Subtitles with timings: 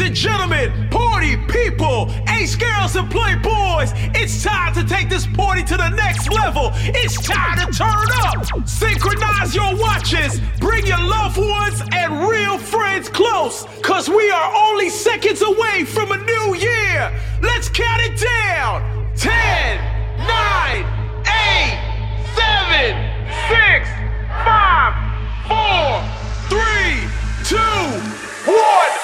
[0.00, 5.62] Ladies and gentlemen, party people, ace girls and playboys, it's time to take this party
[5.64, 6.70] to the next level.
[6.74, 8.66] It's time to turn up.
[8.66, 14.88] Synchronize your watches, bring your loved ones and real friends close, cause we are only
[14.88, 17.12] seconds away from a new year.
[17.42, 18.80] Let's count it down
[19.16, 19.76] 10,
[20.16, 20.84] 9,
[21.26, 21.76] 8,
[22.36, 22.96] 7,
[23.50, 23.88] 6,
[24.46, 24.94] 5,
[25.46, 26.00] 4,
[26.48, 26.64] 3,
[27.44, 27.56] 2,
[28.50, 28.99] 1.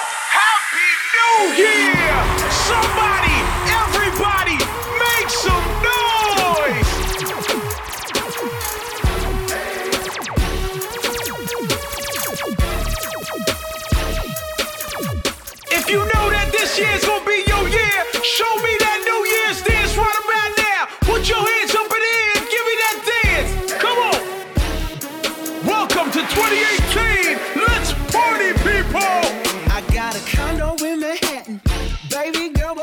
[1.39, 2.49] Oh, yeah!
[2.49, 3.37] Somebody,
[3.85, 4.57] everybody,
[5.05, 6.93] make some noise!
[15.71, 18.76] If you know that this year's gonna be your year, show me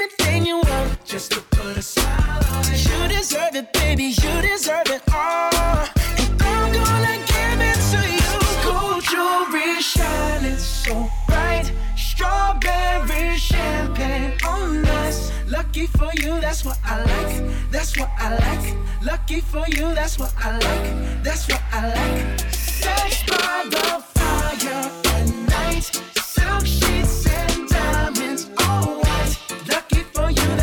[0.00, 2.64] anything you want just to put a smile on.
[2.64, 4.14] You deserve it, baby.
[4.22, 5.86] You deserve it all.
[6.18, 8.32] And I'm gonna give it to you.
[8.64, 11.72] Gold jewelry shining so bright.
[11.96, 15.32] Strawberry champagne oh, on us.
[15.48, 17.70] Lucky for you, that's what I like.
[17.70, 18.76] That's what I like.
[19.02, 21.22] Lucky for you, that's what I like.
[21.24, 22.40] That's what I like.
[22.52, 25.84] Sex by the fire at night.
[26.16, 27.07] Silk sheets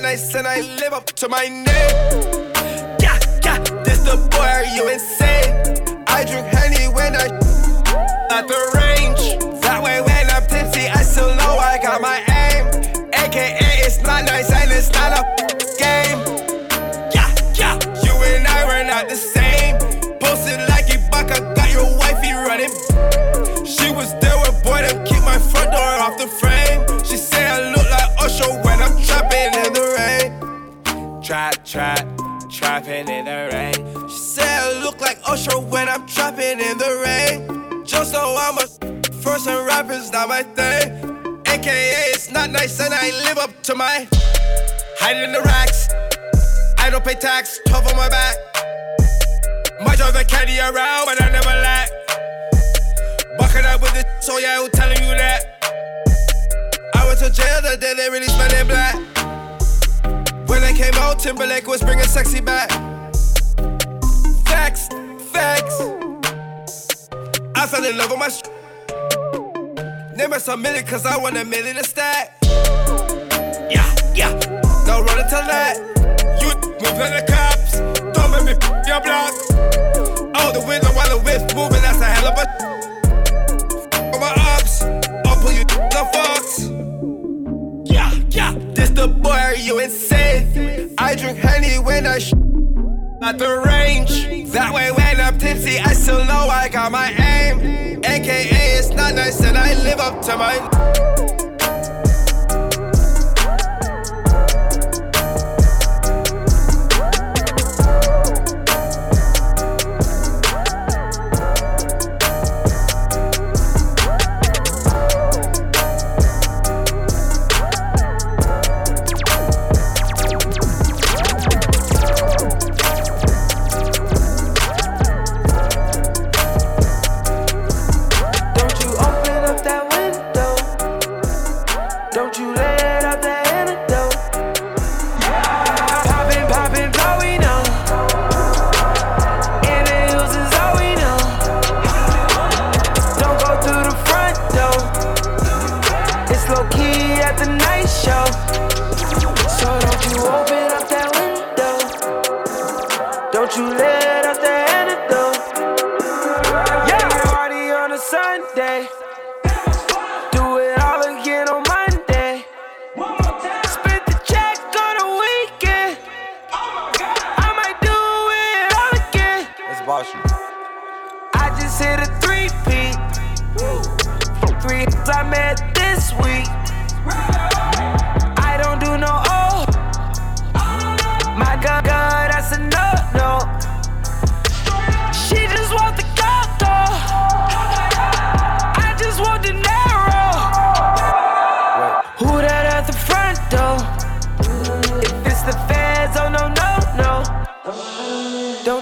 [0.00, 1.66] Not nice and I live up to my name.
[3.00, 6.04] Yeah, yeah, this the boy, are you insane?
[6.06, 7.26] I drink honey when I
[8.30, 9.60] at the range.
[9.62, 12.66] That way when I'm tipsy, I still know I got my aim.
[13.12, 15.39] AKA, it's not nice and it's not a
[33.04, 34.08] trapping in the rain.
[34.08, 37.84] She said I look like Usher when I'm trapping in the rain.
[37.84, 41.40] Just know I'm a first and rappers not my thing.
[41.46, 44.06] AKA it's not nice and I live up to my
[44.98, 45.88] hide in the racks.
[46.78, 48.36] I don't pay tax, 12 on my back.
[49.84, 51.90] My drive the caddy around, but I never lack.
[53.38, 55.56] Bucking up with the so yeah, who telling you that?
[56.94, 59.09] I went to jail the day they released my name black.
[60.50, 62.70] When I came out, Timberlake was bringing sexy back.
[64.44, 64.88] Facts,
[65.32, 65.80] facts.
[67.54, 68.28] I fell in love with my.
[68.28, 68.42] Sh-
[70.16, 72.36] Name us a million, cause I want a million to stack.
[73.70, 74.32] Yeah, yeah.
[74.86, 75.76] Don't run until that.
[76.42, 76.48] You
[76.82, 77.78] move like the cops.
[78.18, 79.32] Don't make me f- your block.
[80.36, 82.44] Out the window while the whip's moving, that's a hell of a.
[84.14, 86.89] On my ops, I'll pull you the fox.
[88.74, 90.94] This the boy, are you insane?
[90.98, 92.32] I drink honey when I sh-
[93.22, 94.50] at the range.
[94.52, 98.00] That way, when I'm tipsy, I still know I got my aim.
[98.04, 101.39] AKA, it's not nice and I live up to my.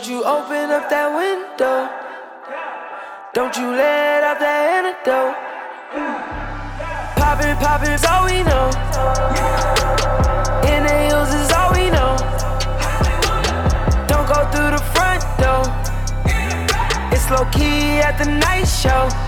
[0.08, 1.84] You open up that window.
[3.34, 5.36] Don't you let out the antidote.
[7.16, 8.72] Poppin', poppin' is all we know.
[10.64, 12.16] In the hills is all we know.
[14.08, 15.64] Don't go through the front door.
[17.12, 19.27] It's low key at the night show.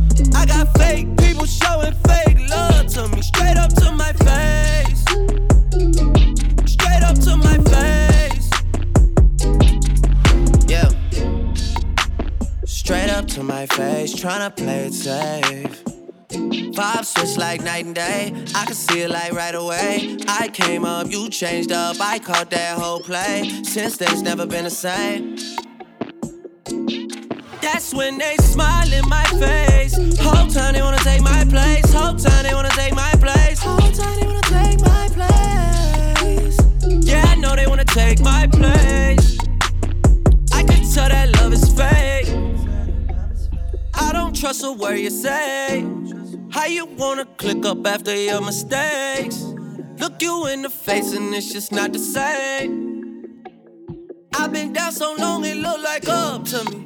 [0.35, 3.21] I got fake people showing fake love to me.
[3.21, 5.01] Straight up to my face.
[6.71, 8.49] Straight up to my face.
[10.67, 10.89] Yeah.
[12.65, 15.83] Straight up to my face, tryna play it safe.
[16.31, 18.33] Vibe switch like night and day.
[18.55, 20.17] I can see it like right away.
[20.27, 21.97] I came up, you changed up.
[21.99, 23.49] I caught that whole play.
[23.63, 25.35] Since then, it's never been the same.
[27.73, 29.95] That's when they smile in my face.
[30.19, 31.93] Whole time they wanna take my place.
[31.93, 33.59] Whole time they wanna take my place.
[33.59, 36.57] Whole time they wanna take my place.
[37.07, 39.37] Yeah, I know they wanna take my place.
[40.51, 42.27] I can tell that love is fake.
[43.93, 45.85] I don't trust a word you say.
[46.49, 49.45] How you wanna click up after your mistakes?
[49.97, 53.43] Look you in the face and it's just not the same.
[54.35, 56.85] I've been down so long it look like up to me.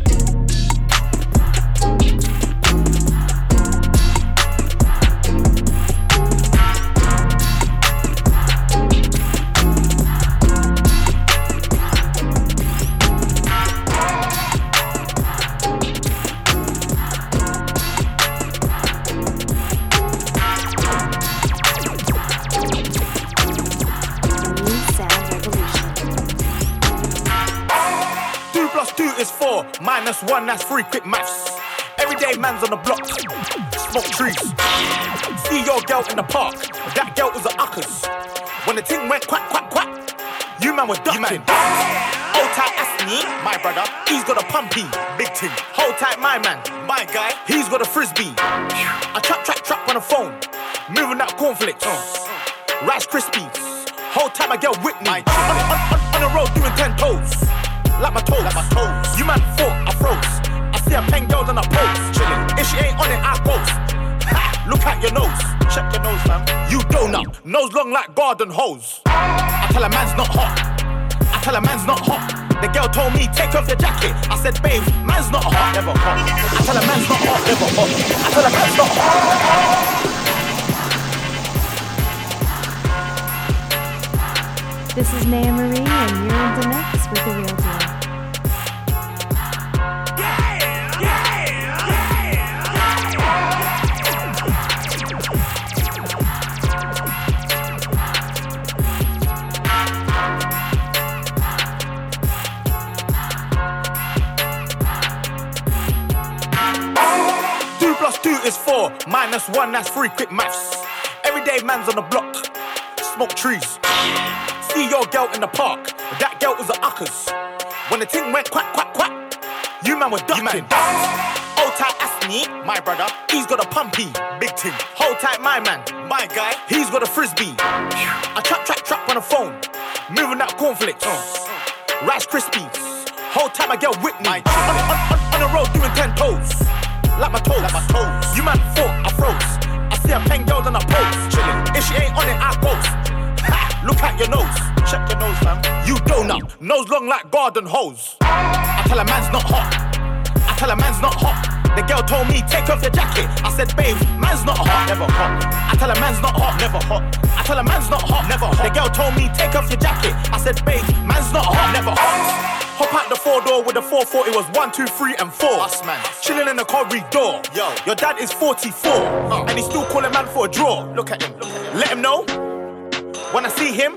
[30.11, 30.83] Minus one, that's three.
[30.83, 31.57] Quick maths.
[31.97, 33.05] Everyday man's on the block,
[33.91, 34.39] smoke trees.
[35.47, 36.55] See your girl in the park,
[36.95, 38.05] that girl was a uckers.
[38.65, 39.87] When the ting went quack, quack, quack,
[40.61, 41.43] you man were ducking.
[42.35, 44.83] Hold tight, Asni, my brother, he's got a pumpy,
[45.17, 45.53] big ting.
[45.77, 48.33] Hold tight, my man, my guy, he's got a frisbee.
[48.37, 50.33] I trap, trap, trap on the phone,
[50.89, 51.85] moving that cornflakes.
[52.83, 55.23] Rice Krispies, hold tight, my girl Whitney.
[55.23, 57.60] On, on, on, on the road doing ten toes
[58.01, 58.43] like my toes.
[58.43, 59.19] Like my toes.
[59.19, 60.33] You man thought I froze.
[60.73, 61.99] I see a pen girl on a pose.
[62.17, 62.59] Chillin'.
[62.59, 63.71] If she ain't on it, I post.
[64.25, 64.65] Ha!
[64.67, 65.41] Look at your nose.
[65.73, 66.41] Check your nose, fam.
[66.69, 67.45] You donut.
[67.45, 69.01] Nose long like garden hose.
[69.05, 70.57] I tell a man's not hot.
[71.21, 72.33] I tell a man's not hot.
[72.61, 74.13] The girl told me take off your jacket.
[74.29, 75.73] I said, babe, man's not hot.
[75.73, 76.17] Never hot.
[76.25, 77.41] I tell a man's not hot.
[77.45, 77.89] Never hot.
[77.89, 80.11] I tell a man's not hot.
[84.93, 87.80] This is Naya Marie, and you're in the mix with the real deal.
[108.23, 110.09] Two is four, minus one, that's three.
[110.09, 110.77] Quick maths.
[111.23, 112.35] Everyday man's on the block,
[113.15, 113.79] smoke trees.
[114.69, 115.87] See your girl in the park,
[116.19, 117.29] that girl was a uckers.
[117.89, 119.11] When the ting went quack, quack, quack,
[119.85, 120.65] you man were ducking.
[121.57, 124.73] Hold tight, Asni, my brother, he's got a pumpy, big ting.
[124.95, 127.55] Hold tight, my man, my guy, he's got a frisbee.
[127.57, 129.53] I trap, trap, trap on the phone,
[130.09, 131.05] moving that cornflakes.
[132.05, 132.91] Rice Krispies,
[133.33, 134.27] Whole time I get Whitney.
[134.27, 134.75] On, on,
[135.09, 136.90] on, on the road doing ten toes.
[137.19, 137.61] Like my toes.
[137.61, 138.37] Like my toes.
[138.37, 139.51] You man thought I froze.
[139.91, 141.17] I see a pen girl on a pose.
[141.33, 141.75] Chillin'.
[141.75, 142.87] If she ain't on it, I post.
[143.45, 144.57] Ha, look at your nose.
[144.89, 145.57] Check your nose, fam.
[145.87, 146.59] You donut.
[146.59, 148.17] Nose long like garden hose.
[148.21, 149.69] I tell a man's not hot.
[150.35, 151.61] I tell a man's not hot.
[151.75, 153.31] The girl told me, take off your jacket.
[153.47, 155.39] I said, babe, man's not hot, never hot.
[155.71, 157.01] I tell a man's not hot, never hot.
[157.23, 158.59] I tell a man's not hot, never hot.
[158.59, 160.11] The girl told me, take off your jacket.
[160.35, 162.20] I said, babe, man's not hot, never hot.
[163.31, 165.61] Hop out the four door with the 440 was one, two, three, and four.
[165.61, 166.03] Us, man.
[166.21, 167.41] Chilling in the corridor.
[167.55, 169.45] Yo, your dad is 44, uh.
[169.45, 170.83] and he's still calling man for a draw.
[170.95, 171.37] Look at him.
[171.39, 171.79] Look at him.
[171.79, 172.23] Let him know.
[173.31, 173.95] When I see him,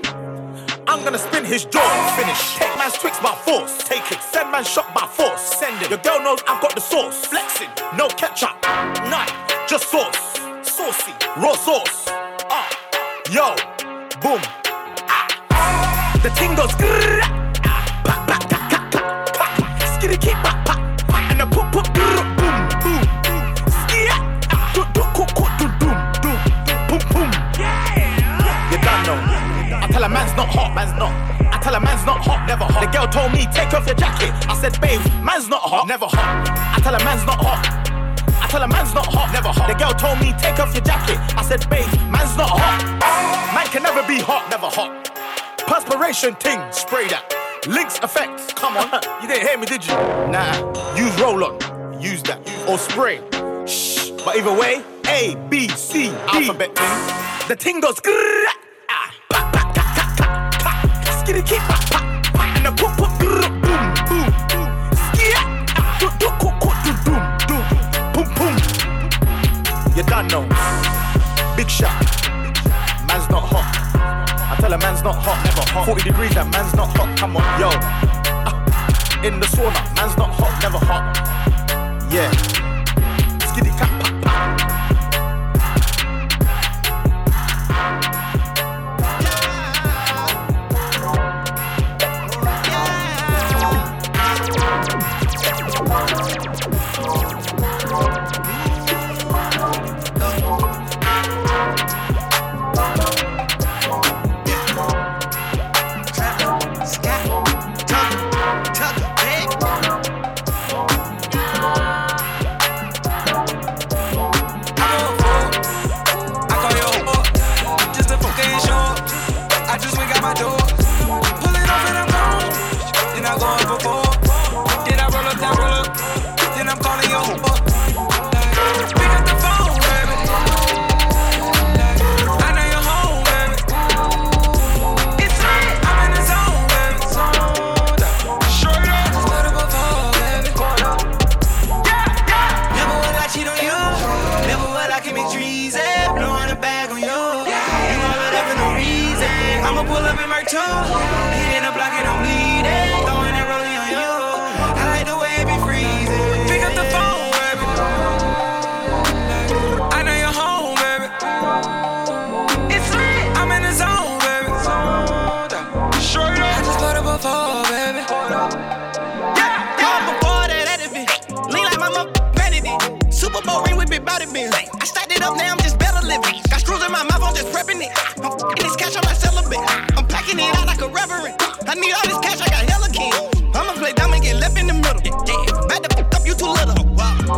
[0.87, 1.83] I'm gonna spin his jaw.
[2.15, 2.55] Finish.
[2.55, 3.77] Take man's tricks by force.
[3.83, 4.21] Take it.
[4.21, 5.41] Send man shot by force.
[5.41, 5.89] Send it.
[5.89, 7.25] Your girl knows I've got the sauce.
[7.25, 7.69] Flexing.
[7.97, 8.55] No ketchup.
[9.11, 9.27] None.
[9.67, 10.39] Just sauce.
[10.63, 11.11] Saucy.
[11.37, 12.05] Raw sauce.
[12.49, 12.63] Ah.
[12.63, 13.31] Uh.
[13.31, 13.55] Yo.
[14.21, 14.39] Boom.
[15.09, 16.19] Ah.
[16.23, 17.34] The ting goes.
[20.05, 20.77] Skitty keep back, back.
[21.31, 23.01] And the pop, pop, boom, boom, boom.
[23.73, 24.13] Skia.
[24.53, 24.69] Ah.
[24.77, 26.37] Do, do, cook, cook, do, doom, doom.
[26.85, 27.31] Boom, boom.
[27.57, 28.69] Yeah.
[28.69, 29.17] You done know.
[29.81, 31.09] I tell a man's not hot, man's not.
[31.49, 32.85] I tell a man's not hot, never hot.
[32.85, 34.29] The girl told me, take off your jacket.
[34.45, 36.53] I said, babe, man's not hot, never hot.
[36.53, 37.65] I tell a man's not hot.
[38.37, 39.65] I tell a man's not hot, never hot.
[39.65, 41.17] The girl told me, take off your jacket.
[41.33, 42.77] I said, babe, man's not hot.
[43.57, 45.09] Man can never be hot, never hot.
[45.65, 47.44] Perspiration ting, spray that.
[47.67, 48.53] Lynx Africa.
[48.55, 48.89] come on.
[49.21, 49.93] you didn't hear me, did you?
[49.93, 52.39] Nah, use roll on, use that.
[52.67, 53.21] Or spray.
[53.65, 54.11] Shh.
[54.23, 56.15] But either way, A, B, C, D.
[56.27, 57.47] Alphabet thing.
[57.47, 58.45] The ting goes grrrr
[58.89, 59.13] ah.
[61.23, 61.61] skitty kick,
[62.57, 64.29] and a pop, pop, boom, boom, boom,
[65.05, 65.41] skia,
[65.99, 66.49] do, do, do,
[66.85, 67.15] do, do,
[67.47, 67.57] do,
[68.13, 68.55] boom, boom.
[69.95, 70.43] You done know.
[71.55, 71.94] Big shot.
[74.65, 75.85] Tell a man's not hot, never hot.
[75.85, 77.15] 40 degrees, that man's not hot.
[77.17, 77.69] Come on, yo.
[78.49, 81.05] Uh, in the sauna, man's not hot, never hot.
[82.11, 82.31] Yeah.
[83.45, 84.84] Skitty cat, pop, pop.
[176.05, 176.41] living.
[176.49, 177.91] Got screws in my mouth, I'm just prepping it.
[178.21, 179.59] I'm f***ing this cash, I'm not celibate.
[179.97, 181.35] I'm packing it out like a reverend.
[181.67, 183.17] I need all this cash, I got hella kids.
[183.55, 185.01] I'ma play dumb and get left in the middle.
[185.03, 186.77] Yeah, Back the f- up, you too little.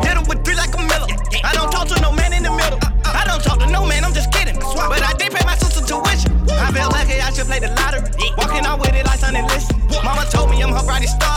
[0.04, 1.08] Hit him with three like a miller.
[1.44, 2.80] I don't talk to no man in the middle.
[3.08, 4.60] I don't talk to no man, I'm just kidding.
[4.60, 6.36] But I did pay my sister tuition.
[6.52, 8.12] I felt lucky, I should play the lottery.
[8.38, 9.80] Walking out with it like son and listen.
[10.04, 11.37] Mama told me I'm her brightest star.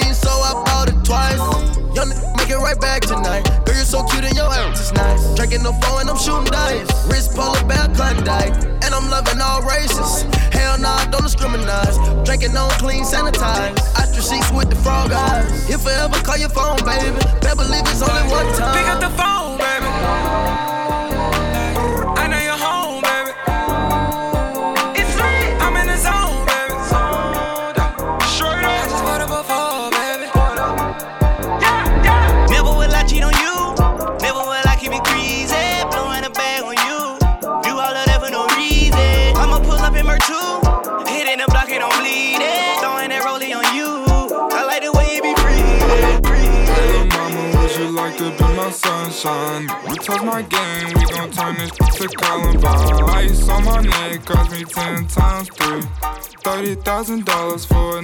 [1.11, 1.43] twice.
[1.91, 3.43] Young make it right back tonight.
[3.65, 5.35] Girl, you're so cute and your ass is nice.
[5.35, 6.87] Drinking no phone and I'm shooting dice.
[7.11, 10.23] Wrist polar bear Klondike, and I'm loving all races.
[10.55, 11.95] Hell nah, don't discriminate.
[12.23, 13.75] Drinking on clean, sanitized.
[13.99, 15.69] Ostrich sheets with the frog eyes.
[15.69, 18.75] If I ever call your phone, baby, better believe it's only one time.
[18.77, 20.70] Pick up the phone, baby.
[49.21, 49.69] Sunshine.
[49.89, 53.09] You touch my game, we gon' turn this to Columbine.
[53.09, 55.81] Ice on my neck cost me ten times three.
[56.43, 58.01] Thirty thousand dollars for a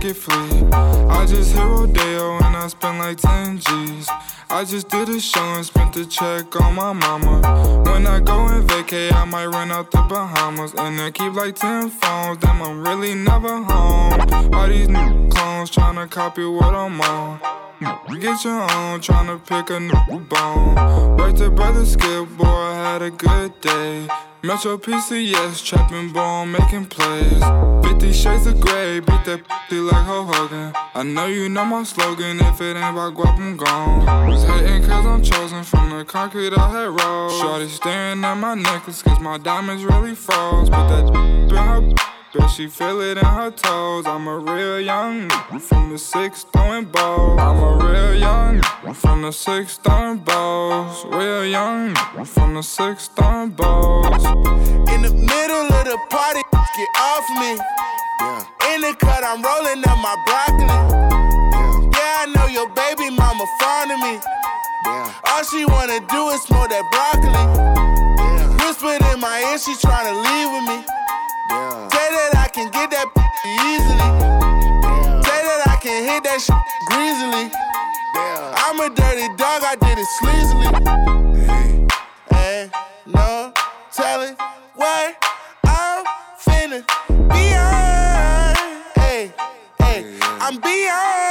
[0.00, 0.62] get free.
[0.72, 4.08] I just hit Rodeo and I spent like ten G's.
[4.50, 7.82] I just did a show and spent the check on my mama.
[7.86, 10.74] When I go and vacay, I might run out the Bahamas.
[10.74, 14.54] And I keep like 10 phones, damn, I'm really never home.
[14.54, 17.40] All these new clones tryna copy what I'm on.
[18.20, 20.74] Get your own, tryna pick a new bone.
[21.16, 24.08] Right to brother Skip, boy, had a good day.
[24.42, 27.42] Metro PCS, trapping ball, making plays.
[27.82, 30.72] 50 shades of gray, beat that p like Hulk Hogan.
[30.94, 34.28] I know you know my slogan, if it ain't about guap, I'm gone.
[34.28, 37.32] Was hating cause I'm chosen from the concrete I had rolled.
[37.40, 40.68] Shorty staring at my necklace cause my diamonds really froze.
[40.68, 41.80] But that in her
[42.34, 44.06] Bet she feel it in her toes.
[44.06, 47.38] I'm a real young from the six throwing balls.
[47.38, 48.60] I'm a real young
[48.92, 51.04] from the six throwing balls.
[51.14, 51.94] Real young
[52.24, 54.24] from the six throwing balls.
[54.90, 57.54] In the middle of the party, get off me.
[58.20, 58.74] Yeah.
[58.74, 60.66] In the cut, I'm rolling up my broccoli.
[60.66, 64.18] Yeah, yeah I know your baby mama fond of me.
[64.86, 65.14] Yeah.
[65.30, 67.44] All she wanna do is smoke that broccoli.
[68.18, 68.66] Yeah.
[68.66, 71.03] Whispered in my ear, she tryna leave with me.
[71.50, 71.88] Yeah.
[71.88, 73.08] Say that I can get that
[73.46, 73.96] easily.
[73.98, 75.20] Yeah.
[75.22, 76.56] Say that I can hit that shit
[76.88, 77.50] greasily.
[78.14, 78.54] Yeah.
[78.64, 80.68] I'm a dirty dog, I did it sleazily.
[81.46, 81.86] Hey.
[82.30, 82.70] Hey,
[83.06, 83.52] no
[83.92, 84.36] telling
[84.74, 85.16] what
[85.66, 86.04] I'm
[86.38, 86.84] finna
[87.30, 88.56] be on.
[88.96, 89.32] Hey,
[89.78, 91.23] hey, I'm beyond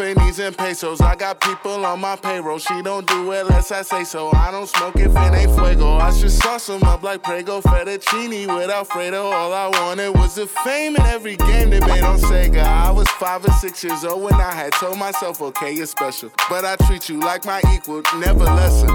[0.00, 1.00] I and pesos.
[1.00, 2.58] I got people on my payroll.
[2.58, 4.30] She don't do it unless I say so.
[4.32, 5.96] I don't smoke if it ain't fuego.
[5.96, 9.30] I should sauce 'em up like Prego fettuccine with Alfredo.
[9.30, 12.62] All I wanted was the fame in every game they made on Sega.
[12.64, 16.30] I was five or six years old when I had told myself, okay, you're special.
[16.48, 18.90] But I treat you like my equal, never lesser.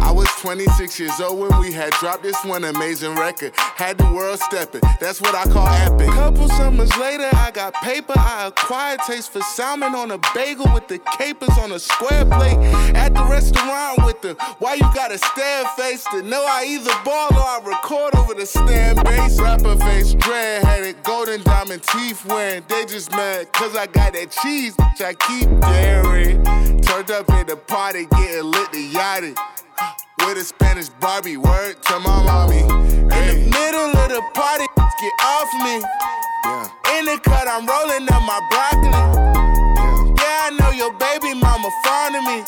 [0.00, 3.52] I was 26 years old when we had dropped this one amazing record.
[3.56, 6.08] Had the world stepping, that's what I call epic.
[6.08, 8.14] Couple summers later, I got paper.
[8.16, 12.58] I acquired taste for salmon on a bagel with the capers on a square plate.
[12.94, 16.92] At the restaurant with the why you got a stare face to know I either
[17.04, 19.40] ball or I record over the stand base.
[19.40, 22.62] Rapper face, dread headed, golden diamond teeth wearing.
[22.68, 26.44] They just mad cause I got that cheese, which I keep daring.
[26.82, 29.36] Turned up at the party, getting lit the yachty.
[30.26, 32.60] With a Spanish Barbie, word to my mommy.
[32.60, 35.82] In the middle of the party, get off me.
[36.44, 36.98] Yeah.
[36.98, 39.61] In the cut, I'm rolling up my broccoli.
[40.32, 40.48] Yeah.
[40.48, 42.40] yeah, I know your baby mama fond of me.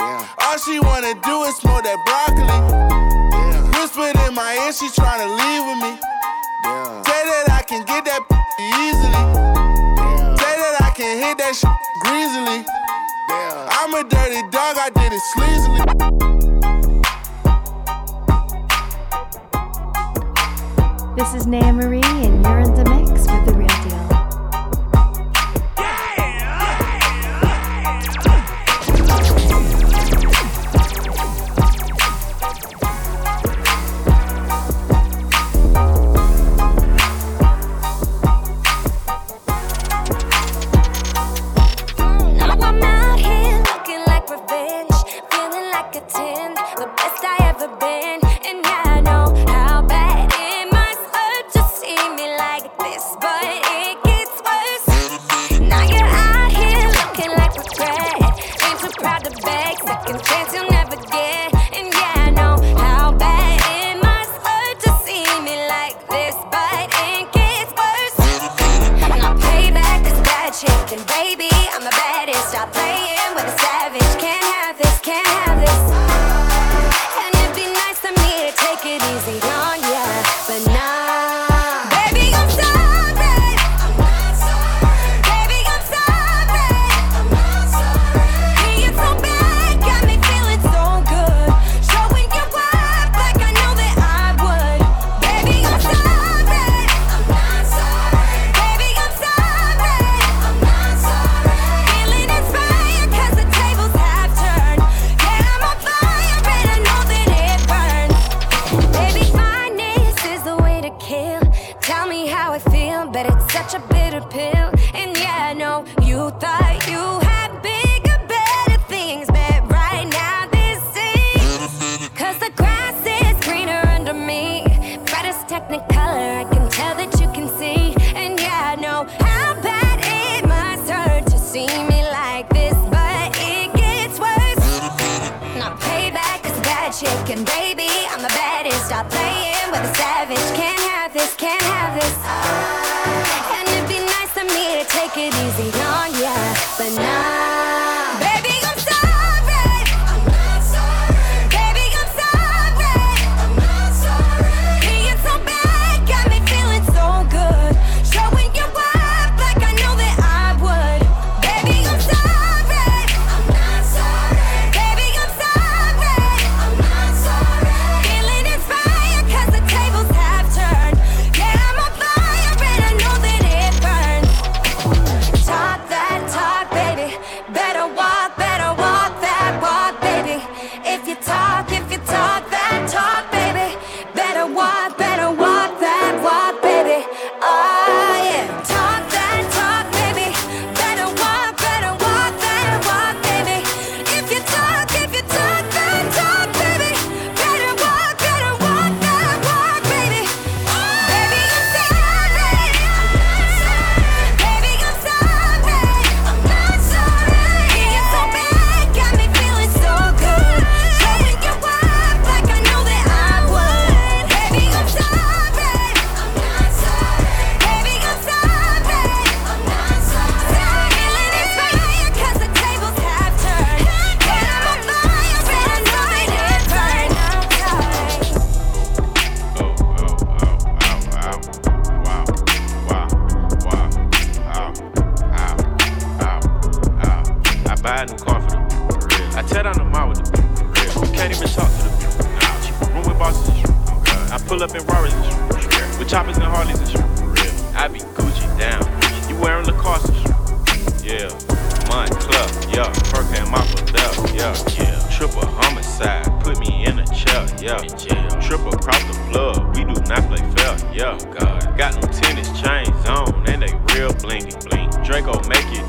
[0.00, 0.26] Yeah.
[0.42, 2.50] All she wanna do is smoke that broccoli.
[2.50, 3.78] Yeah.
[3.78, 5.92] Whispered in my ear, she tryna leave with me.
[6.64, 7.02] Yeah.
[7.06, 8.22] Say that I can get that
[8.58, 9.22] easily.
[10.02, 10.34] Yeah.
[10.34, 11.70] Say that I can hit that shit
[12.02, 12.66] greasily.
[13.30, 13.78] Yeah.
[13.78, 15.82] I'm a dirty dog, I did it sleazily.
[21.16, 23.61] This is Naya Marie, and you're in the mix with the
[72.42, 73.01] stop playing.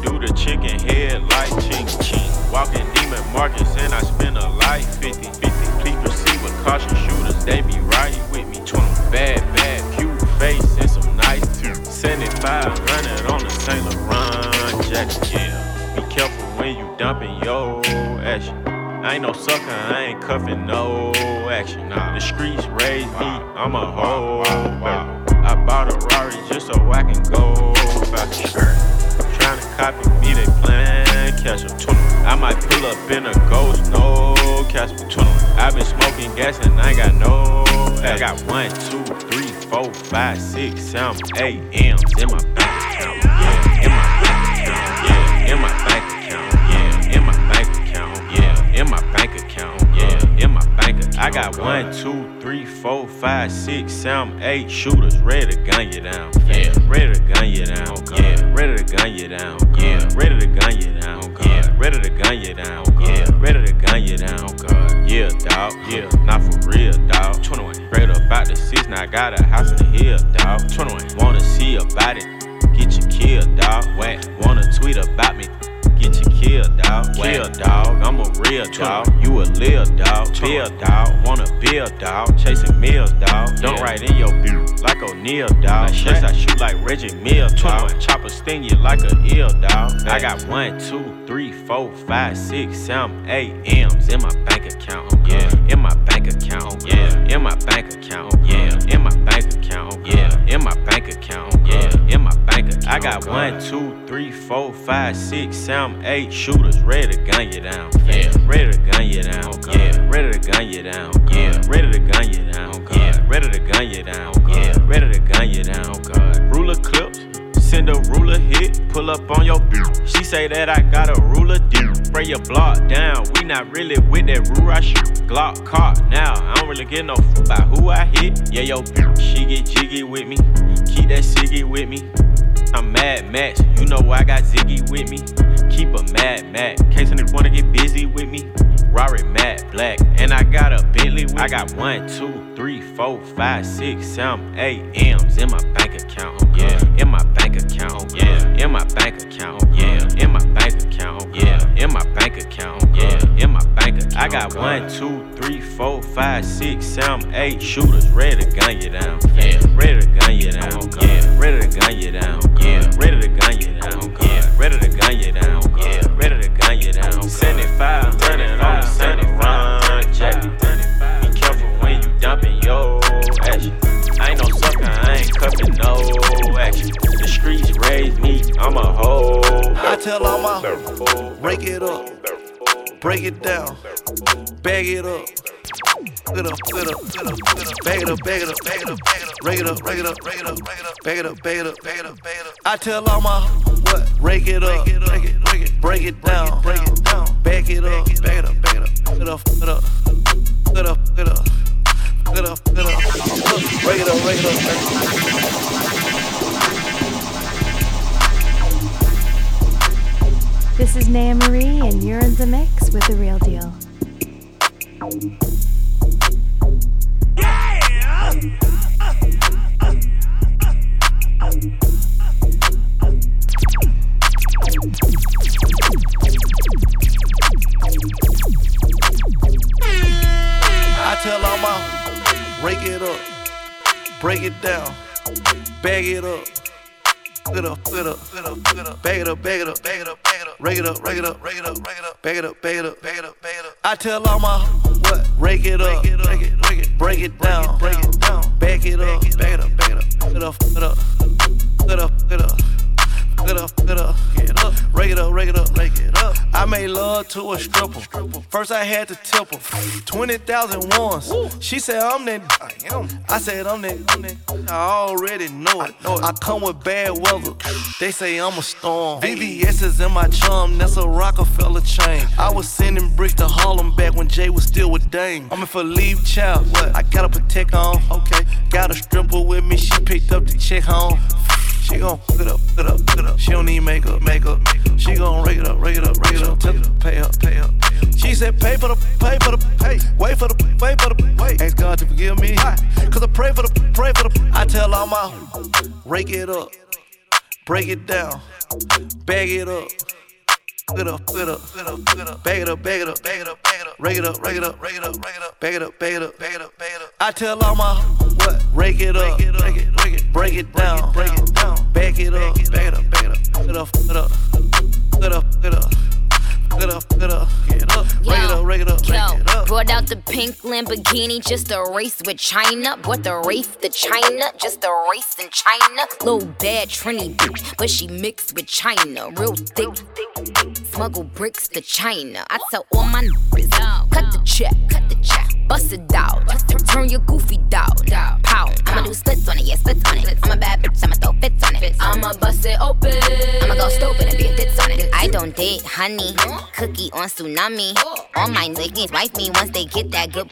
[0.02, 2.32] Do the chicken head like ching ching.
[2.52, 5.50] Walking demon markets, and I spend a life 50 50.
[5.82, 8.66] Please proceed with caution shooters, they be right with me.
[8.66, 11.74] 20 bad, bad, cute face, and some nice too.
[11.74, 11.86] teeth.
[11.86, 15.96] 7500 on the Saint Laurent jacket, yeah.
[15.96, 17.86] Be careful when you dumping your
[18.22, 18.56] action.
[18.68, 21.12] I ain't no sucker, I ain't cuffing no
[21.50, 21.90] action.
[21.90, 23.26] Nah, the streets raised me,
[23.56, 24.44] I'm a hoe.
[25.46, 27.74] I bought a Rari just so I can go
[28.06, 28.74] faster.
[29.54, 31.96] Trying to copy me, they plan catch up.
[32.26, 34.34] I might pull up in a ghost, no
[34.68, 35.28] catch up.
[35.60, 37.64] I've been smoking gas and I ain't got no.
[38.02, 43.24] I got one, two, three, four, five, six, seven, eight M's in my bank account.
[43.24, 45.08] Yeah, in my bank account.
[45.08, 46.23] Yeah, in my bank account.
[51.24, 56.02] I got one, two, three, four, five, six, seven, eight shooters ready to gun you
[56.02, 56.34] down.
[56.48, 57.96] Yeah, ready to gun you down.
[58.12, 59.58] Yeah, ready to gun you down.
[59.78, 61.34] Yeah, ready to gun you down.
[61.40, 62.84] Yeah, ready to gun you down.
[63.00, 64.50] Yeah, ready to gun you down.
[65.08, 65.72] Yeah, dog.
[65.88, 67.42] Yeah, not for real, dog.
[67.42, 67.74] 21.
[67.74, 70.70] Straight up out the six, now I got a house in the hill, dog.
[70.74, 71.08] 21.
[71.20, 72.26] Wanna see about it?
[72.76, 73.86] Get you killed, dog.
[73.98, 74.26] Whack.
[74.42, 75.46] Wanna tweet about me?
[76.00, 77.14] Get you killed, dog.
[77.16, 78.02] Kill, dog.
[78.04, 79.08] I'm a real dog.
[79.24, 80.34] You a lil dog.
[80.42, 81.26] Bill, dog.
[81.26, 82.38] Wanna build, dog.
[82.38, 83.58] Chasing meals, dog.
[83.62, 85.92] Don't write in your beat like O'Neal, dog.
[85.94, 88.00] Yes, I shoot like Reggie Mills, dog.
[88.00, 89.92] Chopper sting you like a eel, dog.
[90.08, 95.14] I got one, two, three, four, five, six, seven, eight M's in my bank account.
[95.28, 96.84] Yeah, in my bank account.
[96.86, 98.36] Yeah, in my bank account.
[98.46, 100.06] Yeah, in my bank account.
[100.06, 101.56] Yeah, in my bank account.
[101.66, 102.88] Yeah, in my bank account.
[102.88, 107.60] I got one, two, three, four, five, six, seven, eight shooters ready to gun you
[107.60, 107.90] down.
[108.06, 109.52] Yeah, ready to gun you down.
[109.72, 111.12] Yeah, ready to gun you down.
[111.32, 112.86] Yeah, ready to gun you down.
[112.92, 114.34] Yeah, ready to gun you down.
[114.50, 115.94] Yeah, ready to gun you down.
[116.04, 117.26] God, ruler clips.
[117.60, 120.16] Send a ruler hit, pull up on your bitch.
[120.16, 122.06] She say that I got a ruler deep.
[122.06, 123.26] Spray your block down.
[123.34, 124.70] We not really with that rule.
[124.70, 126.36] I shoot Glock caught now.
[126.36, 128.54] I don't really get no f about who I hit.
[128.54, 130.36] Yeah, yo, bitch, she get jiggy with me.
[130.86, 132.04] Keep that ciggy with me.
[132.74, 135.20] I'm mad Max, you know I got Ziggy with me.
[135.70, 138.52] Keep a mad Mac, case a wanna get busy with me.
[138.94, 141.26] Ferrari matte black, and I got a Bentley.
[141.36, 146.44] I got one, two, three, four, five, six, seven, eight M's in my bank account.
[146.56, 148.14] Yeah, in my bank account.
[148.16, 149.64] Yeah, in my bank account.
[149.74, 151.36] Yeah, in my bank account.
[151.36, 152.84] Yeah, in my bank account.
[152.96, 153.53] Yeah, in my.
[154.16, 158.90] I got one, two, three, four, five, six, seven, eight shooters ready to gun you
[158.90, 159.20] down.
[159.34, 160.74] Yeah, ready to gun you down.
[160.74, 162.40] Oh, yeah, ready to gun you down.
[162.44, 164.04] Oh, yeah, ready to gun you down.
[164.04, 165.62] Oh, yeah, ready to gun you down.
[165.78, 167.24] Yeah, ready to gun you down.
[167.24, 170.16] 75, turn it on the 75.
[170.16, 173.04] Check Be careful when you dumping your
[173.42, 173.76] action.
[174.20, 176.92] I ain't no sucker, I ain't cuffing no action.
[177.02, 179.42] The streets raised me, I'm a hoe.
[179.76, 182.10] I tell all my break it up,
[183.04, 183.76] break it down,
[184.62, 185.28] bag it up.
[186.26, 186.58] Bag it up,
[187.84, 189.04] bag it up, bag it up, bag it up,
[189.44, 191.44] rake it up, rake it up, rake it up, rake it up, bag it up,
[191.44, 192.54] bag it up, bag it up, bag it up.
[192.66, 196.62] I tell all my what, rake it up, break it, break it, break it down,
[196.62, 199.68] break it down, bag it up, bag it up, bag it up, get up, get
[199.68, 199.84] up,
[200.74, 201.44] get up, get up,
[202.34, 203.04] get up, it up,
[203.84, 205.74] rake it up, rake it up.
[210.76, 213.74] This is Naya Marie, and you're in the mix with the real deal.
[230.96, 233.20] I tell all my rake it up,
[234.22, 234.94] break it down,
[235.82, 236.46] bag it up.
[237.54, 238.64] Get up, get up, it up,
[239.04, 240.23] bag it up, bag it up, bag it up,
[240.64, 242.62] rake it up, rake it up, rake it up, rake it up, bag it up,
[242.62, 243.78] bag it up, bag it up, bag it up.
[243.84, 247.78] I tell all my what, rake it up, break it, break it, break it down,
[247.80, 250.98] break it down, bag it up, bag it up, bag it up, up, get up,
[251.86, 252.73] get up, get up.
[253.46, 256.36] Get up, get up, get up, rake it up, rake it up, rake it up.
[256.54, 258.00] I made love to a stripper.
[258.50, 260.02] First I had to tip her.
[260.06, 261.32] 20,000 once.
[261.60, 262.42] She said I'm that.
[262.62, 263.10] I am.
[263.28, 263.98] I said I'm that.
[264.10, 264.72] I'm that.
[264.72, 265.94] I already know it.
[266.06, 267.54] I come with bad weather.
[268.00, 269.22] They say I'm a storm.
[269.22, 270.78] VVS is in my chum.
[270.78, 272.26] That's a Rockefeller chain.
[272.38, 275.50] I was sending bricks to Harlem back when Jay was still with Dame.
[275.52, 276.72] I'm in for leave child.
[276.72, 276.96] What?
[276.96, 278.02] I gotta protect on.
[278.10, 278.46] Okay.
[278.70, 279.76] Got a stripper with me.
[279.76, 281.20] She picked up the check home.
[281.84, 283.38] She gon' get up, get up, get up.
[283.38, 284.60] She don't need makeup, makeup.
[284.98, 286.58] She gon' rake it up, rake it up, rake it up.
[286.60, 287.72] Tell her, pay up, pay up.
[288.16, 290.00] She said, pay for the, pay for the, pay.
[290.18, 291.62] Wait for the, wait for the, wait.
[291.62, 292.56] Ask God to forgive me.
[292.56, 294.52] Cause I pray for the, pray for the.
[294.54, 295.32] I tell all my,
[296.06, 296.70] rake it up,
[297.66, 298.40] break it down,
[299.26, 299.90] bag it up.
[300.90, 303.40] Get up, get up, get up, get up, bag it up, bag it up, bag
[303.40, 305.36] it up, bag it up, rake it up, rake it up, rake it up, rake
[305.36, 307.14] it up, bag it up, bag it up, bag it up, bag it up.
[307.20, 311.12] I tell all my what, rake it up, break it, break it, break it down,
[311.14, 314.16] break it down, bag it up, bag it up, bag it up, get up, get
[314.16, 314.32] up,
[315.20, 315.92] get up, get up.
[316.80, 319.50] Get up, get up, get up, rake it up, rake it up, rake Yo, it
[319.52, 319.68] up.
[319.68, 322.98] brought out the pink Lamborghini just a race with China.
[322.98, 326.08] Brought the Wraith to China, just a race in China.
[326.22, 329.30] Little bad Trini bitch, but she mixed with China.
[329.38, 329.90] Real thick,
[330.94, 332.46] smuggle bricks to China.
[332.52, 333.72] I tell all my niggas,
[334.12, 335.50] cut the check, cut the check.
[335.68, 336.44] Bust it out,
[336.88, 337.96] turn your goofy down,
[338.44, 338.70] pow.
[338.86, 340.38] I'ma do splits on it, yeah, splits on it.
[340.44, 341.96] I'm a bad bitch, I'ma throw fits on it.
[342.00, 343.14] I'ma bust it open,
[343.64, 345.10] I'ma go stupid and be a fits on it.
[345.14, 346.36] I don't date honey,
[346.78, 347.98] cookie on tsunami.
[348.36, 350.52] All my niggas wife me once they get that good.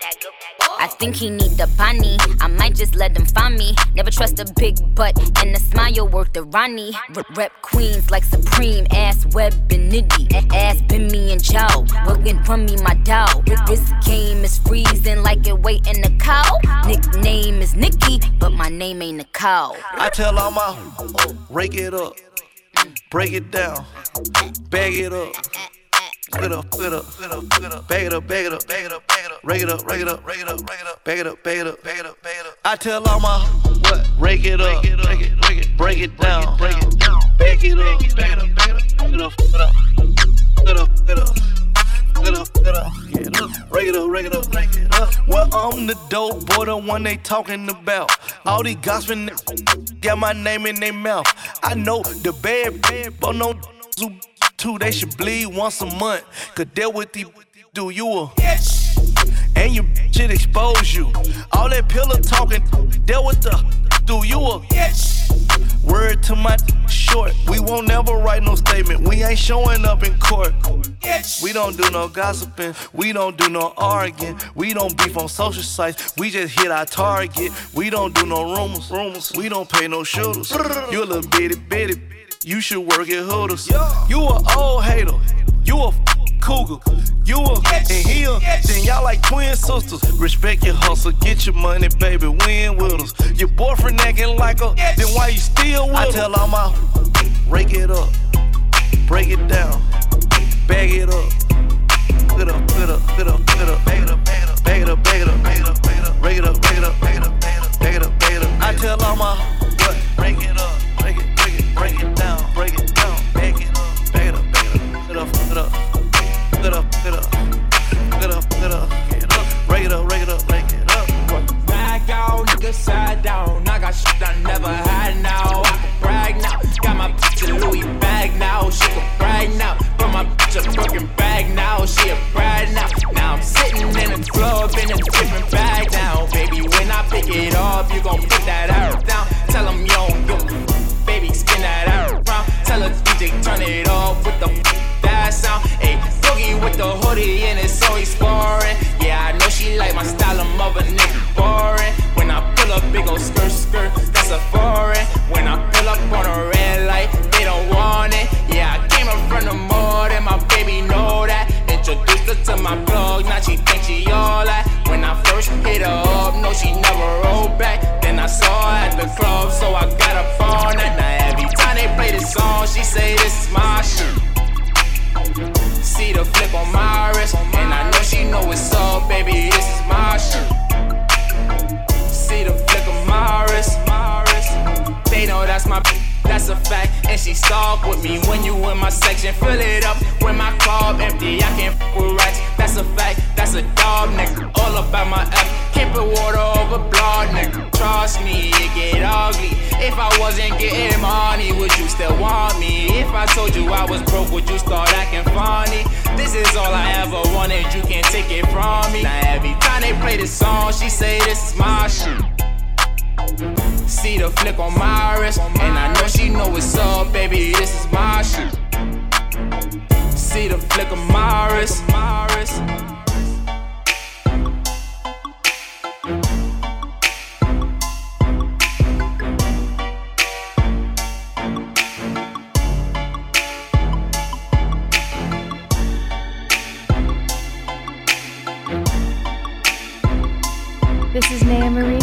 [0.82, 2.18] I think he need the bunny.
[2.40, 3.76] I might just let him find me.
[3.94, 6.94] Never trust a big butt and a smile worth the Ronnie.
[7.36, 10.34] Rep queens like Supreme, ass web and nitty.
[10.52, 11.86] Ass been me and Joe.
[12.08, 13.46] Working from me, my dog.
[13.68, 16.58] This game is freezing like it waiting a cow.
[16.88, 19.76] Nickname is Nikki, but my name ain't cow.
[19.92, 20.76] I tell all my
[21.52, 22.16] rake it up,
[23.12, 23.86] break it down,
[24.72, 25.36] bag it up.
[26.32, 28.86] Get up, get up, get up, get up, bag it up, bag it up, bag
[28.86, 30.80] it up, bag it up, rake it up, rake it up, rake it up, rake
[30.80, 32.58] it up, bag it up, bag it up, bag it up, bag it up.
[32.64, 33.40] I tell all my
[33.82, 37.64] what, rake it up, break it, break it, break it down, break it down, bag
[37.64, 39.68] it up, bag it up, bag it up, get up,
[40.66, 41.38] get up, get up, up.
[42.24, 45.28] Get up, up, get up, rake it up, rake it up, rake it up.
[45.28, 48.12] Well, I'm the dope boy, the one they talking about.
[48.46, 49.30] All these gossiping
[50.02, 51.26] got my name in their mouth.
[51.64, 53.54] I know the bad, bad, but no
[54.62, 56.24] two, they should bleed once a month.
[56.54, 57.26] Could deal with the
[57.74, 58.32] do you a
[59.56, 61.12] and you shit expose you.
[61.54, 62.64] All that pillow talking,
[63.06, 63.58] deal with the
[64.06, 64.62] do you a
[65.84, 66.58] Word to my
[66.88, 69.08] short, we won't never write no statement.
[69.08, 70.54] We ain't showing up in court.
[71.44, 75.64] We don't do no gossiping, we don't do no arguing, we don't beef on social
[75.64, 76.14] sites.
[76.18, 77.52] We just hit our target.
[77.74, 79.32] We don't do no rumors, rumors.
[79.36, 80.52] We don't pay no shooters.
[80.92, 82.00] You a little bitty bitty,
[82.44, 83.70] you should work at Hooters.
[84.10, 85.14] You a old hater,
[85.64, 85.94] you a
[86.40, 86.82] cougar.
[87.24, 90.02] You a and he a, then y'all like twin sisters.
[90.14, 93.40] Respect your hustle, get your money, baby, win with us.
[93.40, 96.76] Your boyfriend acting like a, then why you still with I tell all my,
[97.48, 98.10] rake it up,
[99.08, 99.82] break it down,
[100.68, 101.30] bag it up.
[102.38, 104.82] Get up, get up, get up, get up, bag it up, bag it up, bag
[104.82, 106.78] it up, bag it up, bag it up, bag it up, bag it up, bag
[106.78, 108.62] it up, bag it up, bag it up, bag it up.
[108.62, 110.81] I tell all my, what, break it up,
[122.72, 123.68] out, nigga, side down.
[123.68, 125.62] I got shit I never had now.
[125.64, 126.60] I can brag now.
[126.82, 128.70] Got my bitch a Louis bag now.
[128.70, 129.78] She can brag now.
[129.98, 131.86] But my bitch a broken bag now.
[131.86, 132.88] She a bride now.
[133.14, 136.28] Now I'm sitting in a club in a different bag now.
[136.32, 139.28] Baby, when I pick it up, you gon' put that out down.
[139.48, 140.38] Tell them yo, yo,
[141.06, 142.46] baby, spin that out around.
[142.66, 144.48] Tell a DJ turn it off with the
[145.04, 145.64] that sound.
[145.80, 148.76] Ayy, boogie with the hoodie and it's always foreign.
[149.00, 151.94] Yeah, I know she like my style of mother nigga boring.
[152.16, 155.06] When I pull up, big ol' skirt skirt, that's a foreign.
[155.30, 158.28] When I pull up on a red light, they don't want it.
[158.50, 161.11] Yeah, I came up from the mud and my baby know that.
[161.82, 164.70] Introduced her to my plug, now she think she all that.
[164.88, 168.04] When I first hit her up, no, she never rolled back.
[168.04, 170.94] Then I saw her at the club, so I got up on that.
[170.96, 174.14] Now every time they play this song, she say this is my shit.
[175.84, 179.50] See the flip on my wrist, and I know she know it's up, baby.
[179.50, 180.48] This is my shit.
[182.06, 184.54] See the flick of my wrist, my wrist.
[185.10, 185.82] They know that's my.
[186.32, 189.34] That's a fact, and she stalk with me when you in my section.
[189.34, 191.44] Fill it up when my club empty.
[191.44, 192.40] I can't f with rats.
[192.58, 193.20] That's a fact.
[193.36, 194.50] That's a dog, nigga.
[194.56, 195.74] All about my F.
[195.74, 197.70] Can't put water over blood, nigga.
[197.74, 199.52] Trust me, it get ugly.
[199.84, 202.88] If I wasn't getting money, would you still want me?
[202.98, 205.84] If I told you I was broke, would you start acting funny?
[206.16, 207.66] This is all I ever wanted.
[207.76, 209.04] You can't take it from me.
[209.04, 212.41] Now every time they play this song, she say this is my shit.
[213.88, 217.54] See the flick on my wrist, and I know she know what's up, baby.
[217.54, 218.52] This is my shit.
[220.18, 220.92] See the flick
[221.54, 222.62] wrist, my wrist.
[241.14, 242.01] This is Naya Marie,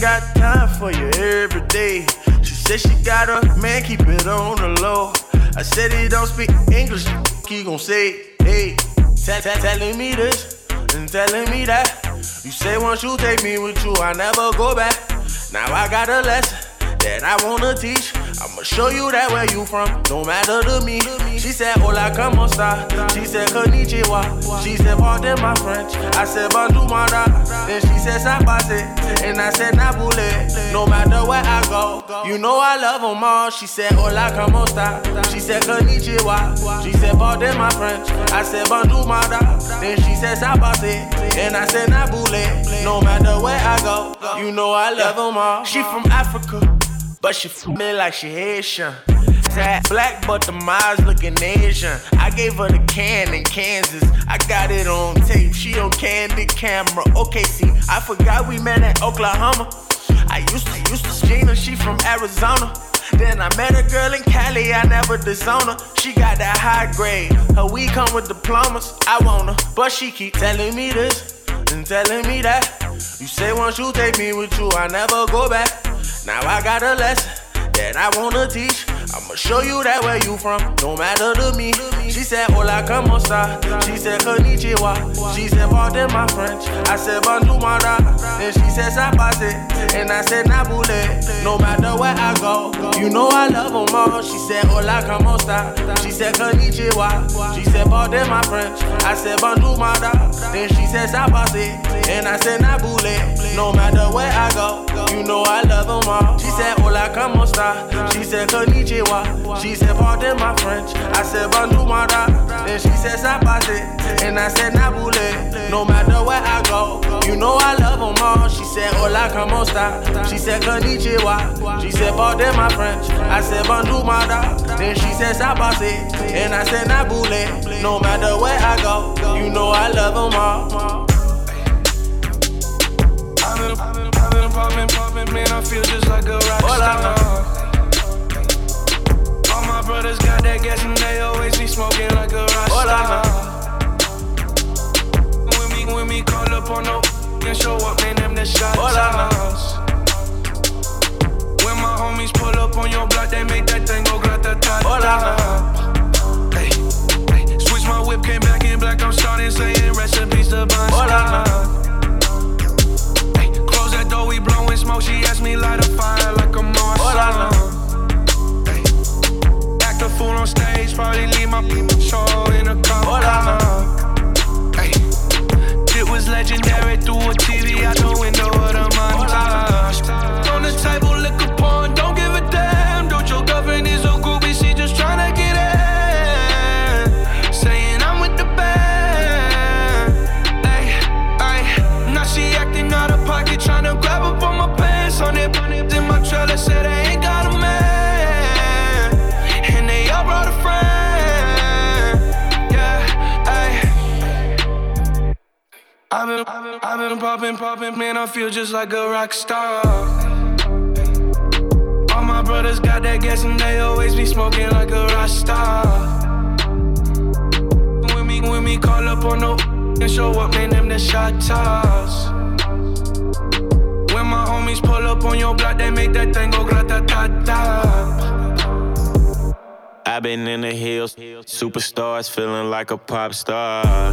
[0.00, 2.06] got time for you every day.
[2.42, 5.12] She said she got a man, keep it on the low.
[5.56, 7.06] I said he don't speak English,
[7.46, 8.76] he gon' say, hey,
[9.14, 12.00] tell, tell, telling me this and telling me that.
[12.42, 14.96] You say once you take me with you, I never go back.
[15.52, 16.58] Now I got a lesson
[17.00, 18.14] that I wanna teach.
[18.70, 21.00] Show you that where you from, no matter to me.
[21.40, 22.86] She said, Hola, como esta?
[23.12, 24.62] She said, Konnichiwa.
[24.62, 25.92] She said, Pardon my French.
[26.14, 27.32] I said, Bonjour, madame.
[27.66, 28.86] Then she said, Sabase.
[29.24, 30.72] And I said, Nabule.
[30.72, 33.50] No matter where I go, you know I love them all.
[33.50, 35.02] She said, Hola, como esta?
[35.32, 36.84] She said, Konnichiwa.
[36.84, 38.08] She said, Pardon my French.
[38.30, 39.58] I said, Bonjour, madame.
[39.80, 41.10] Then she said, Sabase.
[41.36, 42.84] And I said, Nabule.
[42.84, 45.64] No matter where I go, you know I love them all.
[45.64, 46.79] She from Africa.
[47.22, 48.94] But she f me like she Haitian.
[49.54, 52.00] That black, but the miles looking Asian.
[52.12, 54.02] I gave her the can in Kansas.
[54.26, 55.52] I got it on tape.
[55.52, 57.04] She on candid camera.
[57.14, 59.68] Okay, see, I forgot we met in Oklahoma.
[60.30, 62.72] I used to, used to Gina, she from Arizona.
[63.18, 65.76] Then I met a girl in Cali, I never disown her.
[65.96, 67.32] She got that high grade.
[67.54, 68.94] Her weed come with diplomas.
[69.06, 71.39] I want her, but she keep telling me this
[71.72, 72.64] and telling me that.
[73.18, 75.84] You say once you take me with you, I never go back.
[76.26, 77.32] Now I got a lesson
[77.74, 78.86] that I wanna teach.
[79.12, 81.72] I'ma show you that where you from, no matter to me.
[82.10, 83.58] She said, Hola, como esta?
[83.86, 85.34] She said, Konnichiwa.
[85.34, 86.66] She said, Pardon my French.
[86.88, 87.98] I said, Bonjour, mara.
[88.38, 89.50] Then she said, Sapase.
[89.94, 91.44] And I said, Nabule.
[91.44, 94.22] No matter where I go, you know I love them all.
[94.22, 95.74] She said, Hola, como esta?
[96.02, 97.54] She said, Konnichiwa.
[97.56, 98.80] She said, Pardon my French.
[99.04, 100.30] I said, Bonjour, mara.
[100.52, 101.78] Then she said, Sapase.
[102.08, 103.56] And I said, Nabule.
[103.56, 106.38] No matter where I go, you know I love them all.
[106.38, 108.10] She said, Hola, como esta?
[108.12, 108.99] She said, Konnichiwa.
[109.00, 110.94] She said, pardon my French.
[110.94, 112.26] I said, bonjour, mara.
[112.66, 113.80] Then she said, sapase.
[114.22, 115.70] And I said, nabule.
[115.70, 118.48] No matter where I go, you know I love them all.
[118.48, 120.02] She said, hola, como esta?
[120.28, 121.80] She said, konnichiwa.
[121.80, 123.08] She said, pardon my French.
[123.10, 124.56] I said, bonjour, mara.
[124.76, 125.92] Then she said, sapase.
[126.32, 127.82] And I said, nabule.
[127.82, 131.06] No matter where I go, you know I love them all.
[133.42, 135.48] I've been, I've been, I've been popping, popping, man.
[135.48, 137.69] I feel just like a rock star.
[140.00, 143.20] Brothers got that gas and they always be smoking like a rock star.
[145.44, 147.02] When me, when me call up on no
[147.44, 149.76] and show up, man, them the shot toss.
[151.66, 154.80] When my homies pull up on your block, they make that thing go grata ta
[154.80, 156.48] ta.
[156.54, 156.72] Hey,
[157.28, 159.02] hey, switch my whip, came back in black.
[159.02, 160.88] I'm starting saying recipes to Bon
[163.36, 165.02] Hey, close that door, we blowing smoke.
[165.02, 167.69] She asked me light a fire like a a
[170.20, 171.62] fool on stage, probably leave my
[171.98, 173.22] show in a car.
[174.76, 174.92] Hey,
[175.98, 180.00] it was legendary through a TV out the window of the montage.
[180.52, 181.09] On the table,
[206.12, 206.44] I've been,
[206.82, 208.16] I've been, popping, popping, man.
[208.16, 209.86] I feel just like a rock star.
[212.12, 215.86] All my brothers got that gas and they always be smoking like a rock star.
[218.12, 219.52] When me, when me call up on no
[220.00, 222.26] and show up, man, them the shot toss.
[224.12, 227.28] When my homies pull up on your block, they make that thing go grata ta
[227.44, 228.72] ta.
[230.06, 234.12] I've been in the hills, superstars, feeling like a pop star.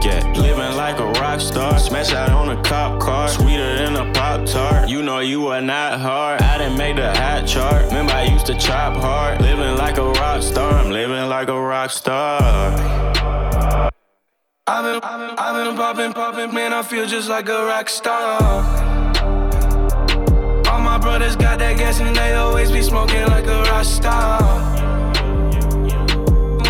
[0.00, 0.36] get.
[0.36, 4.46] Living like a rock star, smash out on a cop car, sweeter than a pop
[4.46, 4.88] tart.
[4.88, 6.40] You know you are not hard.
[6.42, 7.86] I didn't make the hot chart.
[7.86, 9.40] Remember I used to chop hard.
[9.40, 12.40] Living like a rock star, I'm living like a rock star.
[14.68, 15.00] I've been,
[15.38, 16.72] I've been, popping, popping, man.
[16.72, 18.42] I feel just like a rock star.
[20.68, 24.42] All my brothers got that gas and they always be smoking like a rock star.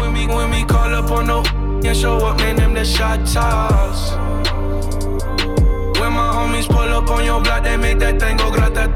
[0.00, 1.42] When me, when me call up on no
[1.86, 4.12] and show up, man, them the shot toss.
[5.98, 8.86] When my homies pull up on your block, they make that thing go grata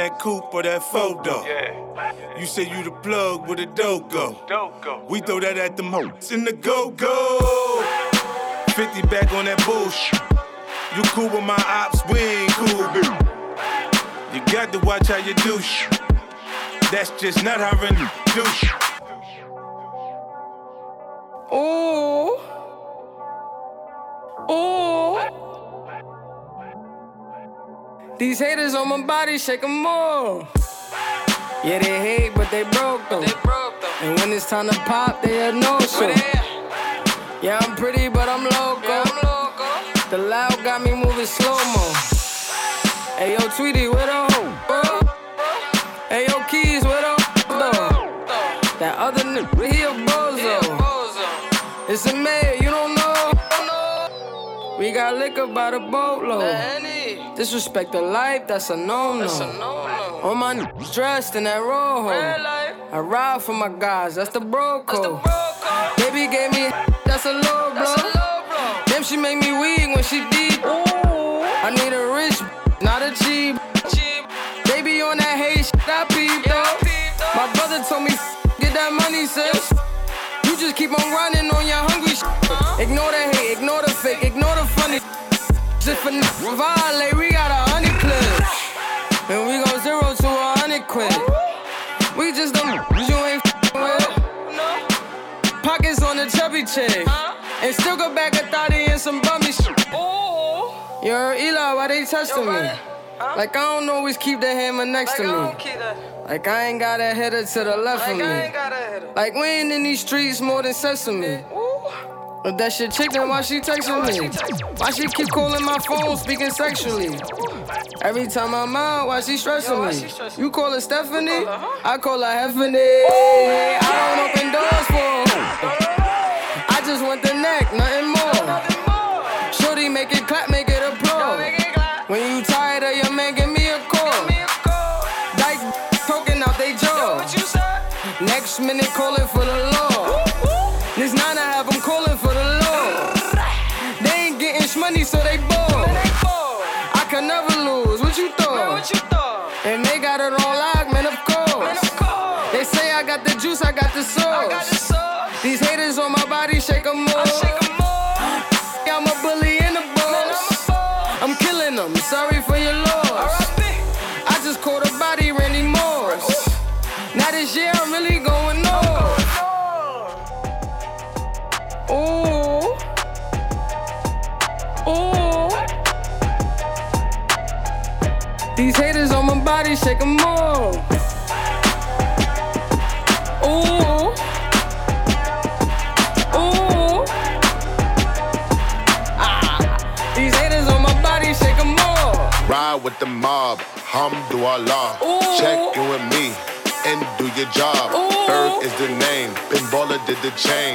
[0.00, 1.44] that coupe or that photo.
[2.40, 4.34] You say you the plug with a dog go.
[4.48, 5.04] dogo.
[5.10, 7.82] We throw that at the moats in the go-go.
[8.74, 10.18] 50 back on that bullshit.
[10.96, 14.34] You cool with my ops, we ain't cool, bitch.
[14.34, 15.58] You got to watch how you do.
[16.90, 18.89] That's just not how really do
[28.20, 30.44] These haters on my body, shake 'em off.
[31.64, 33.22] Yeah, they hate, but they broke though.
[33.22, 34.02] They broke though.
[34.02, 36.12] And when it's time to pop, they had no show.
[37.40, 38.98] Yeah, I'm pretty, but I'm loco.
[40.10, 41.86] The loud got me moving slow mo.
[43.16, 44.52] Hey yo, Tweety, where the hoe?
[46.10, 47.14] Hey yo, Keys, where the
[47.48, 47.88] though?
[48.80, 50.60] That other nigga, he a bozo.
[51.88, 53.32] It's a man, you don't know.
[54.78, 56.99] We got liquor by the boatload.
[57.40, 59.26] Disrespect the life, that's a no-no.
[60.22, 62.10] All my niggas dressed in that rojo.
[62.92, 65.24] I ride for my guys, that's the bro code.
[65.96, 66.68] Baby gave me
[67.06, 67.96] that's a low blow.
[68.84, 70.60] Damn, she make me weak when she deep.
[70.62, 72.36] I need a rich,
[72.82, 73.56] not a cheap.
[74.68, 76.76] Baby on that hate shit, I peep though.
[77.40, 78.10] My brother told me
[78.60, 79.72] get that money, sis.
[80.44, 82.84] You just keep on running on your hungry shit.
[82.84, 84.99] Ignore the hate, ignore the fake, ignore the funny.
[85.80, 89.30] Just for n- violate, we got a hundred clips.
[89.30, 91.12] And we go zero to a hundred quid.
[92.16, 92.74] We just don't
[93.08, 95.62] you ain't f***ing with.
[95.62, 97.06] Pockets on the chubby chick.
[97.62, 99.78] And still go back a thotty and some bummy shit.
[101.02, 102.52] Heard Eli, why they testing me?
[103.18, 105.28] Like I don't always keep the hammer next to me.
[106.26, 109.12] Like I ain't got a header to the left of me.
[109.14, 111.44] Like we ain't in these streets more than sesame.
[112.42, 114.28] But that shit chicken, why she texting me?
[114.78, 117.20] Why she keep calling my phone, speaking sexually?
[118.00, 120.08] Every time I'm out, why she stressing me?
[120.42, 121.44] You call her Stephanie?
[121.84, 123.04] I call her Heffany.
[123.82, 125.40] I don't open doors for her.
[126.68, 128.19] I just want the neck, nothing more.
[145.04, 145.90] So they bored.
[146.94, 148.00] I can never lose.
[148.00, 148.92] What you thought?
[148.92, 149.19] And
[179.50, 180.76] body, shake 'em off.
[183.42, 184.14] Ooh.
[186.38, 187.04] Ooh.
[189.18, 189.58] Ah.
[190.14, 192.48] These haters on my body, shake 'em off.
[192.48, 193.58] Ride with the mob,
[193.92, 194.88] Hamdulillah.
[195.40, 196.24] Check in with me
[196.88, 197.86] and do your job.
[198.28, 200.74] Berg is the name, Pinballer did the chain.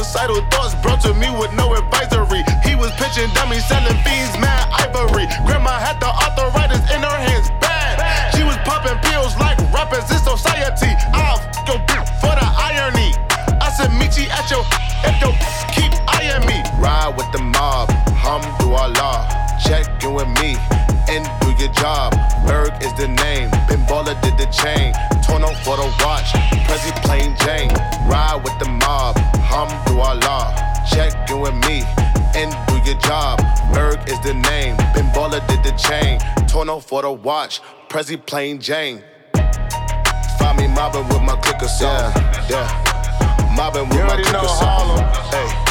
[0.00, 2.40] Suicidal thoughts brought to me with no advisory.
[2.64, 5.28] He was pitching dummies, selling fiends, mad ivory.
[5.44, 8.00] Grandma had the arthritis in her hands, bad.
[8.32, 10.88] She was popping pills like rappers in society.
[11.12, 11.76] I'll f- your
[12.16, 13.12] for the irony.
[13.60, 14.64] I said, meet you at your
[15.04, 15.36] if your
[15.76, 16.64] keep eyeing me.
[16.80, 19.28] Ride with the mob, Hamdulillah.
[19.60, 20.56] Check in with me
[21.12, 22.16] and do your job.
[22.48, 24.96] Berg is the name, Pinballer did the chain.
[25.20, 26.32] Torno for the watch,
[26.64, 27.68] Prezi plain Jane.
[28.08, 29.20] Ride with the mob,
[29.50, 30.54] Hamdulillah.
[30.90, 31.82] Check in with me
[32.34, 33.38] and do your job.
[33.72, 36.18] Berg is the name, Pinballer did the chain.
[36.48, 39.02] Torno for the watch, Prezi plain Jane.
[40.38, 42.12] Find me mobbing with my clicker song.
[42.14, 43.54] Yeah, yeah.
[43.56, 45.04] Mobbing with my clicker something.
[45.30, 45.69] Hey.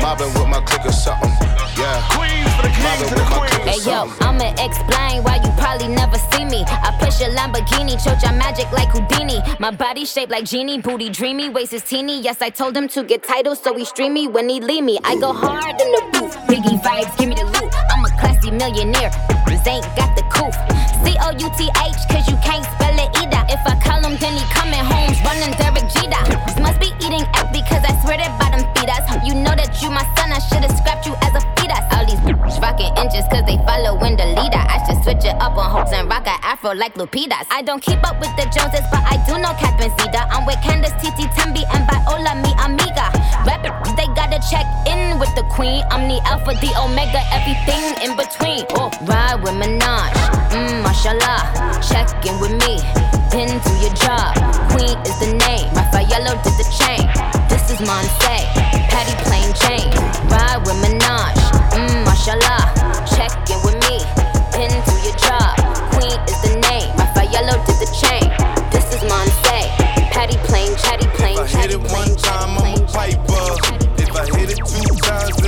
[0.00, 1.30] Mobbing with my clicker something.
[1.78, 2.02] Yeah.
[2.12, 3.50] Queens for the kings and the queens.
[3.64, 6.62] Hey yo, I'ma explain why you probably never see me.
[6.66, 9.42] I push a Lamborghini, choke your magic like Houdini.
[9.58, 12.20] My body shaped like genie, booty dreamy, waist is teeny.
[12.20, 14.98] Yes, I told him to get titles, so he stream me when he leave me.
[15.04, 17.72] I go hard in the booth, Biggie vibes, give me the loot.
[17.90, 19.10] I'm a classy millionaire,
[19.48, 20.54] bitches ain't got the coof.
[21.02, 23.42] C O U T H, cause you can't spell it either.
[23.48, 26.62] If I call him, then he coming home, running Derek Jeter.
[26.62, 28.43] Must be eating egg because I swear that bottom feed us.
[29.34, 31.82] Know that you my son, I should've scrapped you as a fetus.
[31.90, 34.62] All these bitches rocking inches cause they following the leader.
[34.62, 37.42] I should switch it up on hopes and rock a afro like Lupitas.
[37.50, 40.30] I don't keep up with the Joneses, but I do know Catherine Zeta.
[40.30, 43.10] I'm with Candace, Titi, Tembi, and Viola, mi amiga.
[43.98, 45.82] They gotta check in with the queen.
[45.90, 48.62] I'm the alpha, the omega, everything in between.
[48.78, 50.14] Oh, ride with Minaj,
[50.54, 51.42] mmm, mashallah.
[51.82, 52.78] Check in with me,
[53.34, 54.30] then do your job.
[54.70, 57.33] Queen is the name, Raffaello did the chain.
[57.66, 58.36] This is Monse,
[58.92, 59.90] Patty Plain Jane.
[60.28, 61.32] Ride with Minaj,
[61.72, 62.68] mmm, mashallah.
[63.08, 64.04] Check in with me,
[64.52, 65.56] then do your job.
[65.96, 68.28] Queen is the name, Raffaello did the chain.
[68.70, 72.86] This is Monse, Patty Plain, Chatty Plain, If I hit it one time, I'm a
[72.86, 73.56] piper.
[73.96, 75.43] If I hit it two times,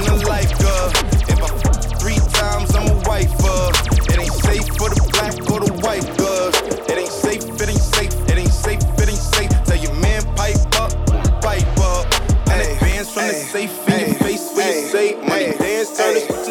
[13.56, 16.45] safe in your face when you say money dance, turn this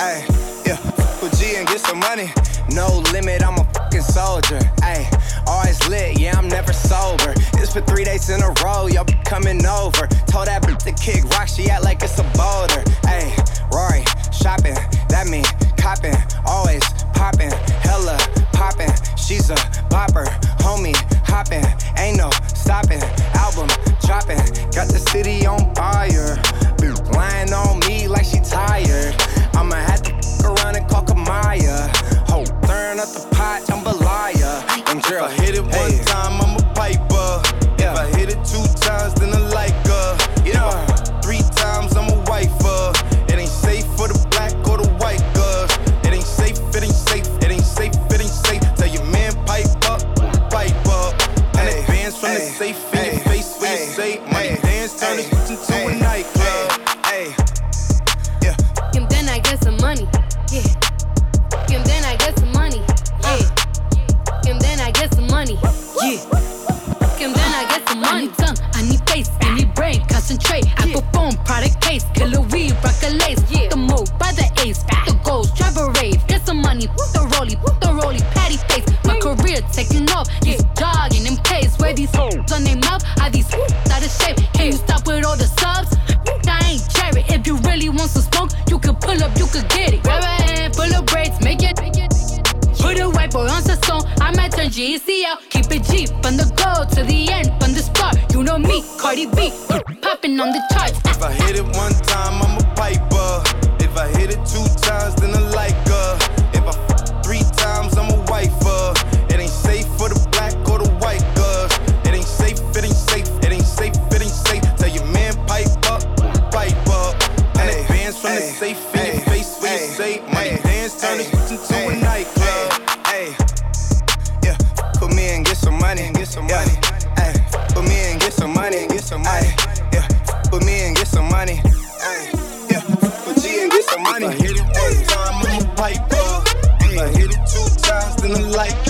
[0.00, 0.24] Ay.
[0.64, 0.78] Yeah.
[1.20, 2.32] Put G and get some money.
[2.72, 4.58] No limit, I'm a fucking soldier.
[4.80, 5.04] Ayy,
[5.46, 7.34] always lit, yeah, I'm never sober.
[7.60, 10.06] It's for three days in a row, y'all be coming over.
[10.24, 12.80] Told that bitch to kick rock, she act like it's a boulder.
[13.12, 13.28] Ayy,
[13.70, 14.72] Rory, shopping,
[15.10, 15.44] that mean
[15.76, 16.80] copping, always
[17.12, 17.50] popping,
[17.84, 18.16] hella
[18.54, 18.88] popping.
[19.18, 19.56] She's a
[19.92, 20.24] bopper,
[20.64, 20.96] homie,
[21.28, 21.66] hopping,
[21.98, 23.02] ain't no stopping.
[23.36, 23.68] Album
[24.00, 24.40] dropping,
[24.72, 26.40] got the city on fire.
[27.12, 29.14] Lying on me like she tired.
[29.60, 30.12] I'ma have to
[30.48, 31.94] around and call Kamaya.
[32.30, 34.90] Ho, stirring up the pot, jambalaya.
[34.90, 37.09] And girl, If I hit it one time, I'm a piper.
[94.80, 98.16] Keep it G on the go to the end, on the spot.
[98.32, 99.52] You know me, Cardi B,
[100.00, 100.98] popping on the charts.
[101.04, 102.39] If I hit it one time,
[131.30, 131.56] money.
[131.56, 132.30] Hey,
[132.70, 132.82] yeah,
[133.44, 134.26] in, get some money.
[134.26, 135.74] I hit it one time, I'm a
[136.98, 138.89] I hit it two times, then I like her.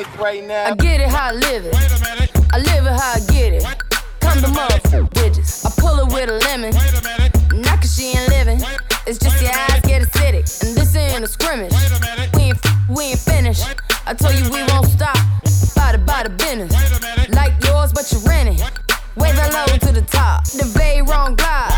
[0.00, 0.64] Mad right now.
[0.64, 1.74] I get it how I live it.
[1.74, 2.30] Wait a minute.
[2.52, 3.64] I live it how I get it.
[4.20, 5.66] Come to motherfucking bitches.
[5.66, 6.72] I pull it with a lemon.
[6.74, 7.66] Wait a minute.
[7.66, 8.60] Not cause she ain't living.
[9.06, 10.46] It's just your eyes get acidic.
[10.64, 11.72] And this ain't a scrimmage.
[12.34, 13.66] We ain't, f- we ain't finished.
[14.06, 15.16] I told you we won't stop.
[15.76, 16.72] By the, by the business.
[17.34, 18.58] Like yours, but you're renting.
[19.16, 20.44] Wave hello to the top.
[20.44, 21.69] The very wrong glide.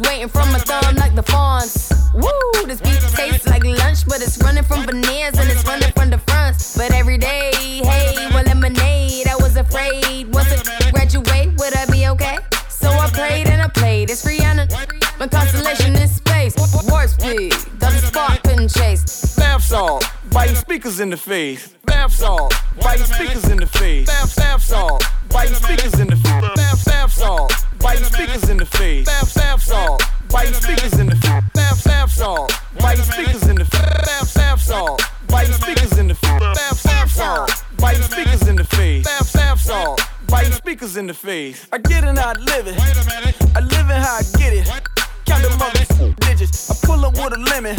[0.00, 1.92] Waiting from my thumb like the fawns.
[2.14, 6.10] Woo, this beat tastes like lunch, but it's running from veneers and it's running from
[6.10, 6.76] the fronts.
[6.76, 9.26] But every day, hey, well, lemonade.
[9.28, 10.32] I was afraid.
[10.34, 12.38] Once I graduate, would I be okay?
[12.68, 14.10] So I prayed and I played.
[14.10, 14.68] It's Rihanna.
[15.18, 16.54] My constellation is space.
[16.88, 17.54] Warp speed.
[17.78, 19.36] Doesn't spark, couldn't chase.
[19.36, 21.68] Bath salt, biting speakers in the face.
[21.84, 24.06] Bath salt, biting speakers in the face.
[24.06, 26.44] Bath, bath salt, biting speakers in the face.
[26.54, 29.06] Bath, bath salt, biting speakers in the face.
[29.06, 31.42] Bath, bath salt, biting speakers in the face.
[31.54, 34.04] Bath, bath salt, biting speakers in the face.
[34.04, 36.40] Bath, bath salt, biting speakers in the face.
[36.42, 39.04] Bath, bath salt, biting speakers in the face.
[39.04, 39.28] Bath,
[40.78, 41.66] kickers in the face.
[41.72, 42.78] I get it how I live it.
[42.78, 45.07] I live it how I get it.
[45.28, 46.70] Count the mother digits.
[46.70, 47.76] I pull up with a lemon.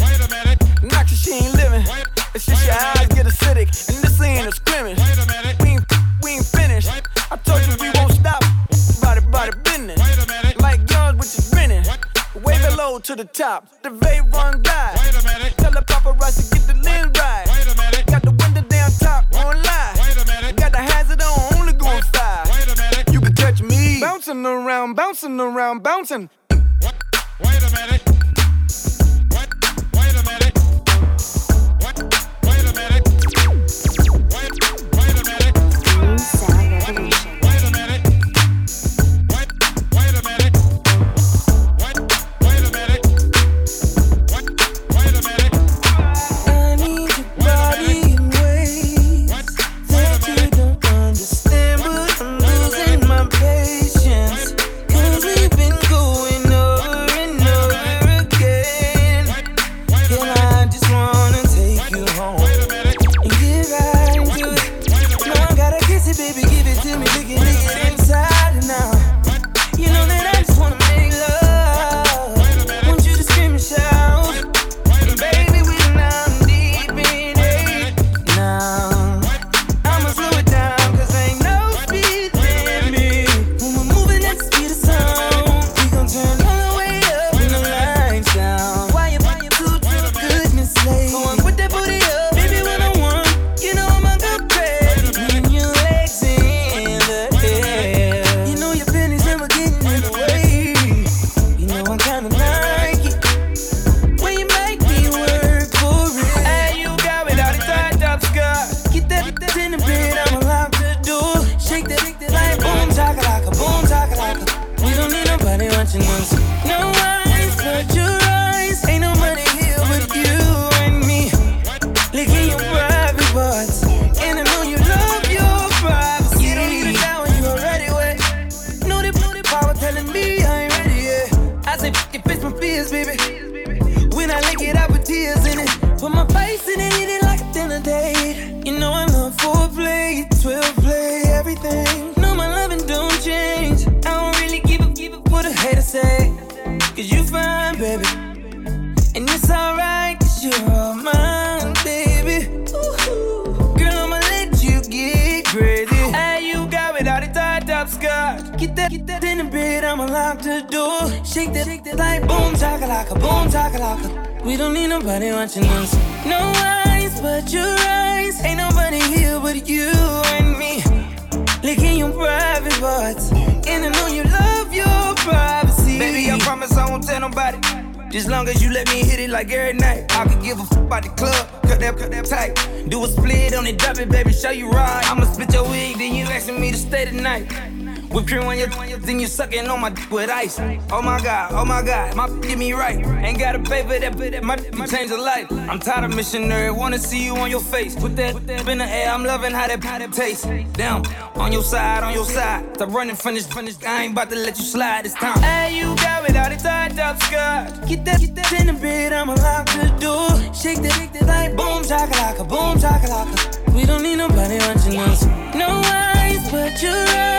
[0.83, 1.83] Knock she ain't living.
[2.35, 3.69] It's just your eyes get acidic.
[3.89, 4.99] And this ain't a scrimmage.
[5.61, 5.85] We ain't,
[6.21, 6.89] we ain't finished.
[7.31, 8.43] I told you we won't stop.
[9.01, 9.99] Body, body business.
[10.59, 11.83] Like guns with your grinning.
[12.43, 13.67] Wave it low to the top.
[13.81, 14.93] The vape run die.
[15.57, 17.45] Tell the paparazzi get the lens right.
[18.05, 20.55] Got the window down top on live.
[20.55, 22.47] Got the hazard on, only going five.
[23.11, 26.29] You can touch me bouncing around, bouncing around, bouncing.
[27.39, 28.18] Wait a minute.
[190.39, 190.59] Ice.
[190.91, 192.97] Oh my god, oh my god, my get me right.
[193.25, 195.47] Ain't got a paper that put that my change a life.
[195.51, 197.93] I'm tired of missionary, wanna see you on your face.
[197.95, 200.45] Put that, put in the air, I'm loving how that, how tastes.
[200.73, 201.03] Damn,
[201.35, 202.61] on your side, on your side.
[202.75, 203.47] Stop running from this.
[203.85, 205.39] I ain't about to let you slide this time.
[205.41, 207.87] Hey, you got it all the tied up skirt.
[207.87, 210.29] Get that, get that in the bed, I'ma lock the door.
[210.53, 213.75] Shake that, shake that like boom, chakalaka, boom, chakalaka.
[213.75, 215.25] We don't need nobody watching us.
[215.63, 217.38] No eyes but your eyes.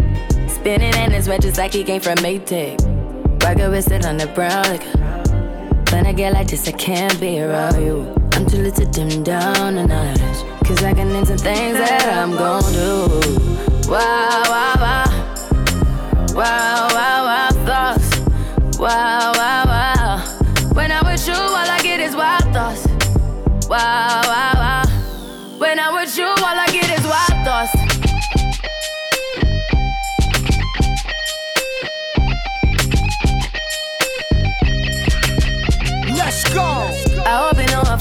[0.61, 2.77] Spinning in his red just like he came from Maytag.
[3.43, 4.83] Rocket with it on the brown like
[5.91, 8.13] When I get like this, I can't be around you.
[8.33, 10.19] I'm too little to dim down a notch.
[10.63, 13.89] Cause I can into things that I'm gon' do.
[13.89, 15.05] Wow, wow, wow.
[16.35, 17.20] Wow, wow,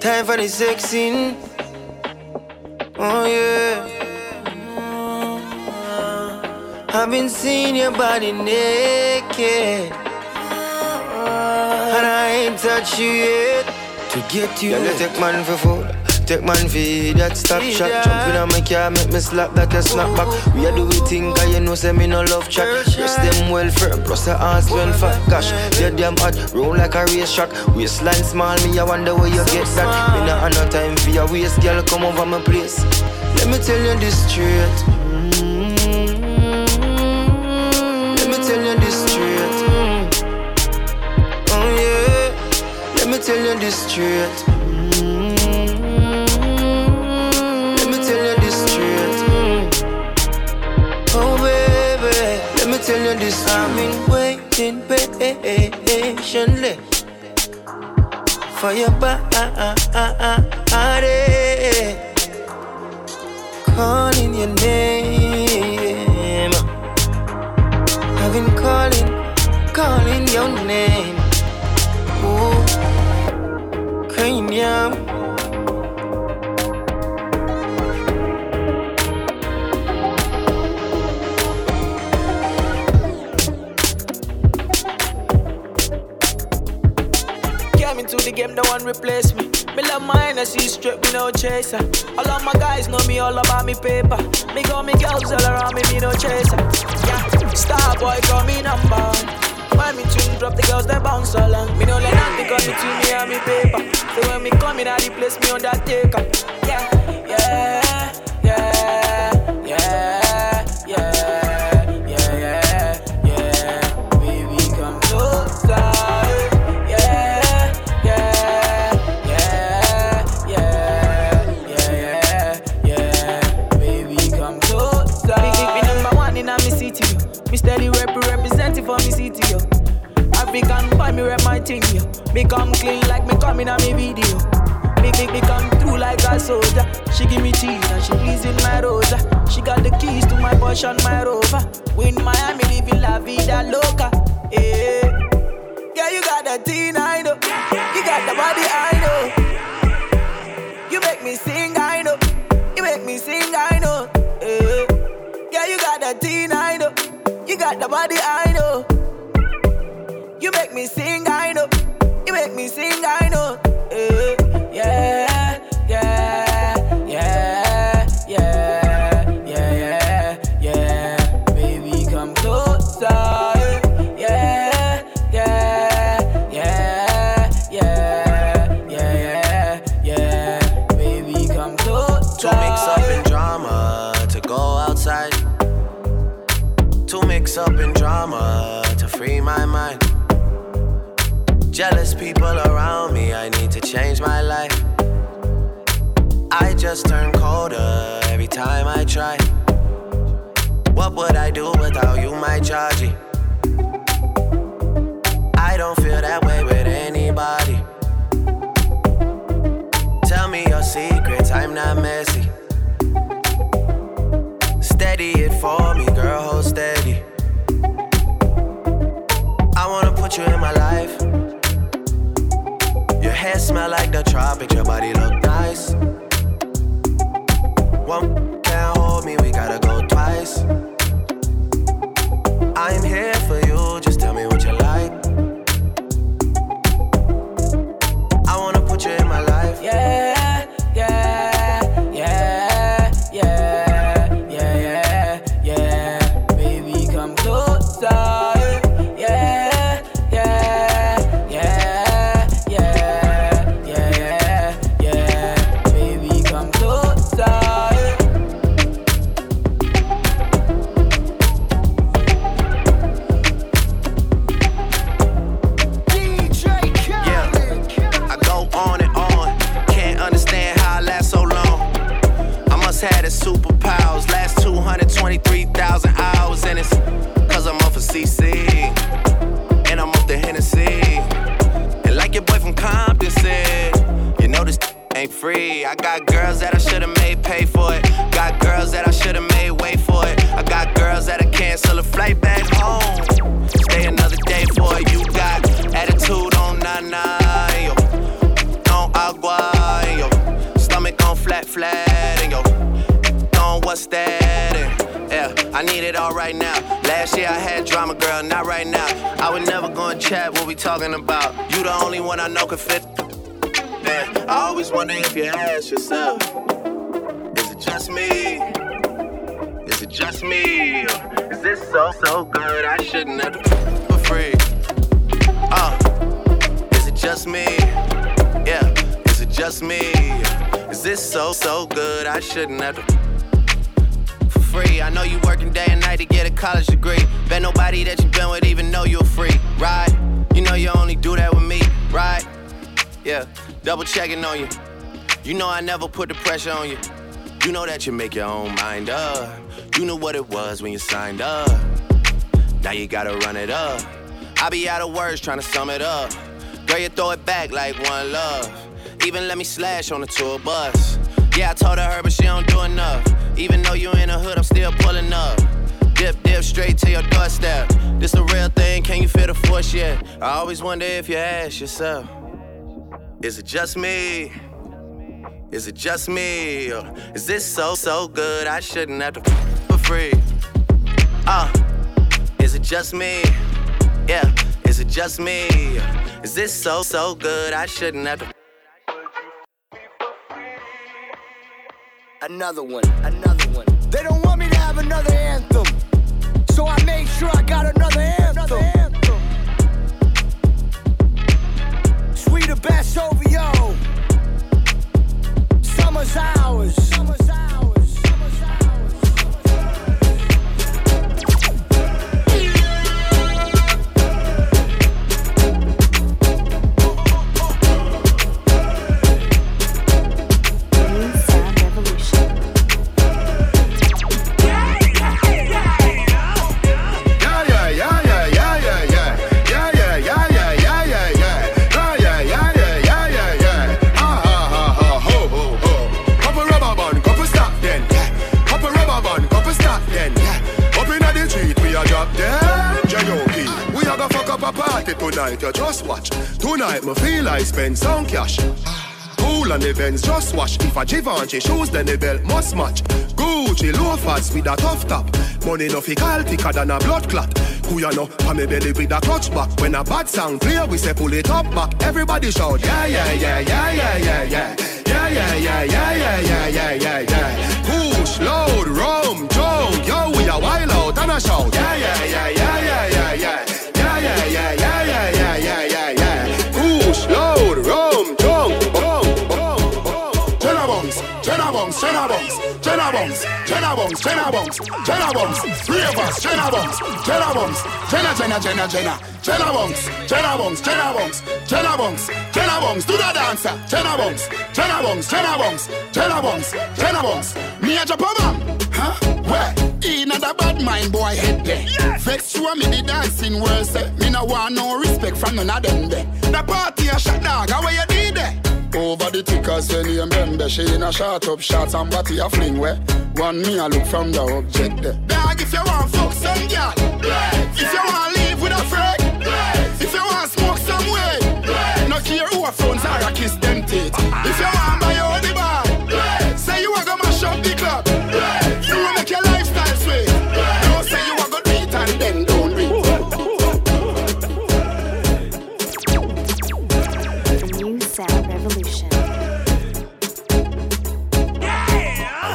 [0.00, 1.36] Time for the sexing.
[2.96, 3.86] Oh yeah.
[6.88, 9.92] I've been seeing your body naked.
[11.92, 13.66] And I ain't touched you yet.
[14.12, 15.99] To get you, yeah, take man for food.
[16.30, 16.78] Take man for
[17.18, 17.90] that stop shot.
[17.90, 20.30] Jumping on my car, make me slap like a snapback.
[20.54, 22.86] We are do we think, cause you know, say me no love chat.
[22.86, 25.18] Dress them well firm, plus the ass when fat.
[25.28, 27.50] Gosh, they're damn hot, roll like a race track.
[27.74, 29.90] Waistline small, me, I wonder where you get that.
[30.14, 32.78] Me not have no time for your waist, girl, come over my place.
[33.34, 34.70] Let me tell you this straight.
[38.14, 40.22] Let me tell you this straight.
[41.50, 42.30] Oh yeah,
[42.94, 44.49] let me tell you this straight.
[53.30, 53.46] This.
[53.46, 56.76] I've been waiting patiently
[58.58, 59.36] for your body,
[63.76, 66.52] calling your name.
[68.20, 69.08] I've been calling,
[69.72, 71.16] calling your name.
[72.24, 72.64] Ooh,
[74.08, 75.09] cranium.
[88.12, 89.44] Into the game, no one replace me.
[89.76, 91.78] Me love my see straight, me no chaser.
[92.18, 94.16] All of my guys know me all about me paper.
[94.54, 96.56] Me got me girls all around me, me no chaser.
[97.06, 98.96] Yeah, star boy call me number.
[99.76, 101.76] When me tune drop, the girls they bounce along.
[101.78, 103.80] Me no let nothing come between me and me paper.
[104.14, 106.26] So when me come in, I replace me on that taker.
[106.66, 106.90] Yeah,
[107.28, 108.12] yeah,
[108.42, 108.99] yeah,
[131.10, 131.82] Boy, me rep my thing.
[132.32, 134.38] Me come clean like me coming on me video.
[135.02, 136.86] Me, me, me come through like a soldier.
[137.12, 139.18] She give me cheese and she pleasing my rosa.
[139.50, 141.66] She got the keys to my Porsche and my Rover.
[141.96, 144.10] We Miami living la vida loca.
[144.52, 145.10] Yeah,
[145.96, 147.34] yeah, you got the teen, I know.
[147.34, 149.32] You got the body, I know.
[150.92, 152.16] You make me sing, I know.
[152.76, 154.08] You make me sing, I know.
[154.40, 154.86] Yeah,
[155.50, 156.92] yeah you got the teen, I know.
[157.48, 158.89] You got the body, I know.
[160.40, 161.68] You make me sing, I know.
[162.26, 163.58] You make me sing, I know.
[163.90, 164.36] Eh,
[164.72, 165.29] yeah, yeah, yeah,
[191.80, 194.84] Jealous people around me, I need to change my life.
[196.52, 199.38] I just turn colder every time I try.
[200.92, 203.14] What would I do without you, my Georgie?
[205.56, 207.78] I don't feel that way with anybody.
[210.28, 212.42] Tell me your secrets, I'm not messy.
[214.82, 217.22] Steady it for me, girl, hold steady.
[219.82, 220.79] I wanna put you in my life.
[223.70, 225.92] Smell like the tropics, your body look nice.
[228.04, 230.58] One can't hold me, we gotta go twice.
[285.40, 285.86] Free.
[285.86, 288.02] I got girls that I should've made pay for it.
[288.30, 290.38] Got girls that I should've made wait for it.
[290.52, 293.66] I got girls that I cancel a flight back home.
[293.68, 295.10] Stay another day for it.
[295.10, 297.22] You got attitude on nana,
[297.86, 297.94] yo.
[298.92, 300.28] On agua, yo.
[300.76, 302.08] Stomach on flat, flat,
[302.42, 302.60] and yo.
[303.82, 304.76] What's that?
[304.76, 306.78] And, yeah, I need it all right now.
[307.04, 309.08] Last year I had drama, girl, not right now.
[309.38, 311.54] I would never go and chat what we talking about.
[311.72, 313.02] You the only one I know can fit.
[314.12, 316.42] I always wonder if you ask yourself,
[317.56, 318.56] is it just me?
[319.86, 321.02] Is it just me?
[321.50, 322.84] Is this so so good?
[322.84, 323.70] I shouldn't have to
[324.08, 324.54] for free.
[325.70, 325.96] Uh,
[326.92, 327.64] is it just me?
[328.66, 328.92] Yeah,
[329.26, 330.00] is it just me?
[330.90, 332.26] Is this so so good?
[332.26, 335.00] I shouldn't have to for free.
[335.00, 337.24] I know you working day and night to get a college degree.
[337.48, 340.10] Bet nobody that you been with even know you're free, right?
[340.52, 341.80] You know you only do that with me,
[342.10, 342.44] right?
[343.24, 343.44] Yeah,
[343.82, 344.68] double checking on you.
[345.44, 346.98] You know I never put the pressure on you.
[347.64, 349.58] You know that you make your own mind up.
[349.96, 351.68] You know what it was when you signed up.
[352.82, 354.02] Now you gotta run it up.
[354.62, 356.30] I be out of words trying to sum it up.
[356.86, 358.70] Girl, you throw it back like one love.
[359.26, 361.18] Even let me slash on the tour bus.
[361.56, 363.26] Yeah, I told her, her, but she don't do enough.
[363.58, 365.58] Even though you in the hood, I'm still pulling up.
[366.14, 367.90] Dip, dip, straight to your doorstep.
[368.18, 370.22] This a real thing, can you feel the force yet?
[370.40, 372.26] I always wonder if you ask yourself,
[373.42, 374.52] is it just me?
[375.70, 376.86] Is it just me?
[377.34, 379.50] Is this so, so good I shouldn't have to
[379.88, 380.32] for free?
[381.46, 381.72] Uh,
[382.60, 383.42] is it just me?
[384.28, 384.52] Yeah,
[384.84, 385.68] is it just me?
[386.42, 388.52] Is this so, so good I shouldn't have to
[392.42, 393.86] Another one, another one.
[394.10, 395.84] They don't want me to have another anthem.
[396.70, 398.40] So I made sure I got another anthem.
[398.68, 398.99] Sweeter
[402.82, 403.94] Best over yo.
[405.82, 407.09] Summer's ours.
[445.14, 446.30] Party tonight, you just watch.
[446.58, 448.58] Tonight, me feel I spend some cash.
[449.38, 450.78] Cool on the Benz, just wash.
[450.80, 453.02] If a Givenchy shoes, then the belt must match.
[453.34, 455.26] Gucci loafers with a tough top.
[455.64, 457.56] Money no fi call thicker than a blood clot.
[457.86, 458.28] Who ya know?
[458.46, 459.70] On me belly with a clutch back.
[459.80, 462.02] When a bad sound clear, we say pull it up back.
[462.02, 464.76] Everybody shout, yeah, yeah, yeah, yeah, yeah, yeah, yeah.
[465.06, 468.14] Yeah, yeah, yeah, yeah, yeah, yeah, yeah, yeah, yeah.
[468.14, 471.79] Push, load, rum, jump, yo, we a wild out and a shout.
[482.00, 485.60] Jenna bunks, Jenna bunks, Jenna bunks, Jenna bunks, Jenna bunks.
[485.84, 490.80] Three of us, Jenna bunks, Jenna bunks, Jenna, Jenna, Jenna, Jenna, Jenna bunks, Jenna bunks,
[490.80, 492.70] Jenna bunks, Jenna bunks, Jenna.
[492.90, 497.54] Do the dancer, Jenna bunks, Jenna bunks, Jenna bunks, Jenna bunks, Jenna bunks.
[497.80, 499.14] Me a man, huh?
[499.44, 499.74] Where?
[500.02, 502.18] In the bad mind boy head there.
[502.18, 504.10] Vex you me the dancing world say.
[504.18, 506.24] Me no want no respect from none of them there.
[506.50, 508.69] The party a shot dog, how you did there?
[508.94, 512.50] Over the tickers, when you remember she in a shot up shots and body a
[512.50, 512.96] fling where
[513.34, 515.00] one me a look from the object eh.
[515.00, 515.12] there.
[515.28, 516.92] Bag if you want fuck some girl,
[517.72, 519.20] if you want live with a freak,
[520.00, 523.86] if you want smoke some way, no care who a phones are, I kiss them
[523.86, 524.12] teeth.
[524.12, 524.42] Uh-uh.
[524.46, 527.29] If you want buy all the bar, say you are gonna.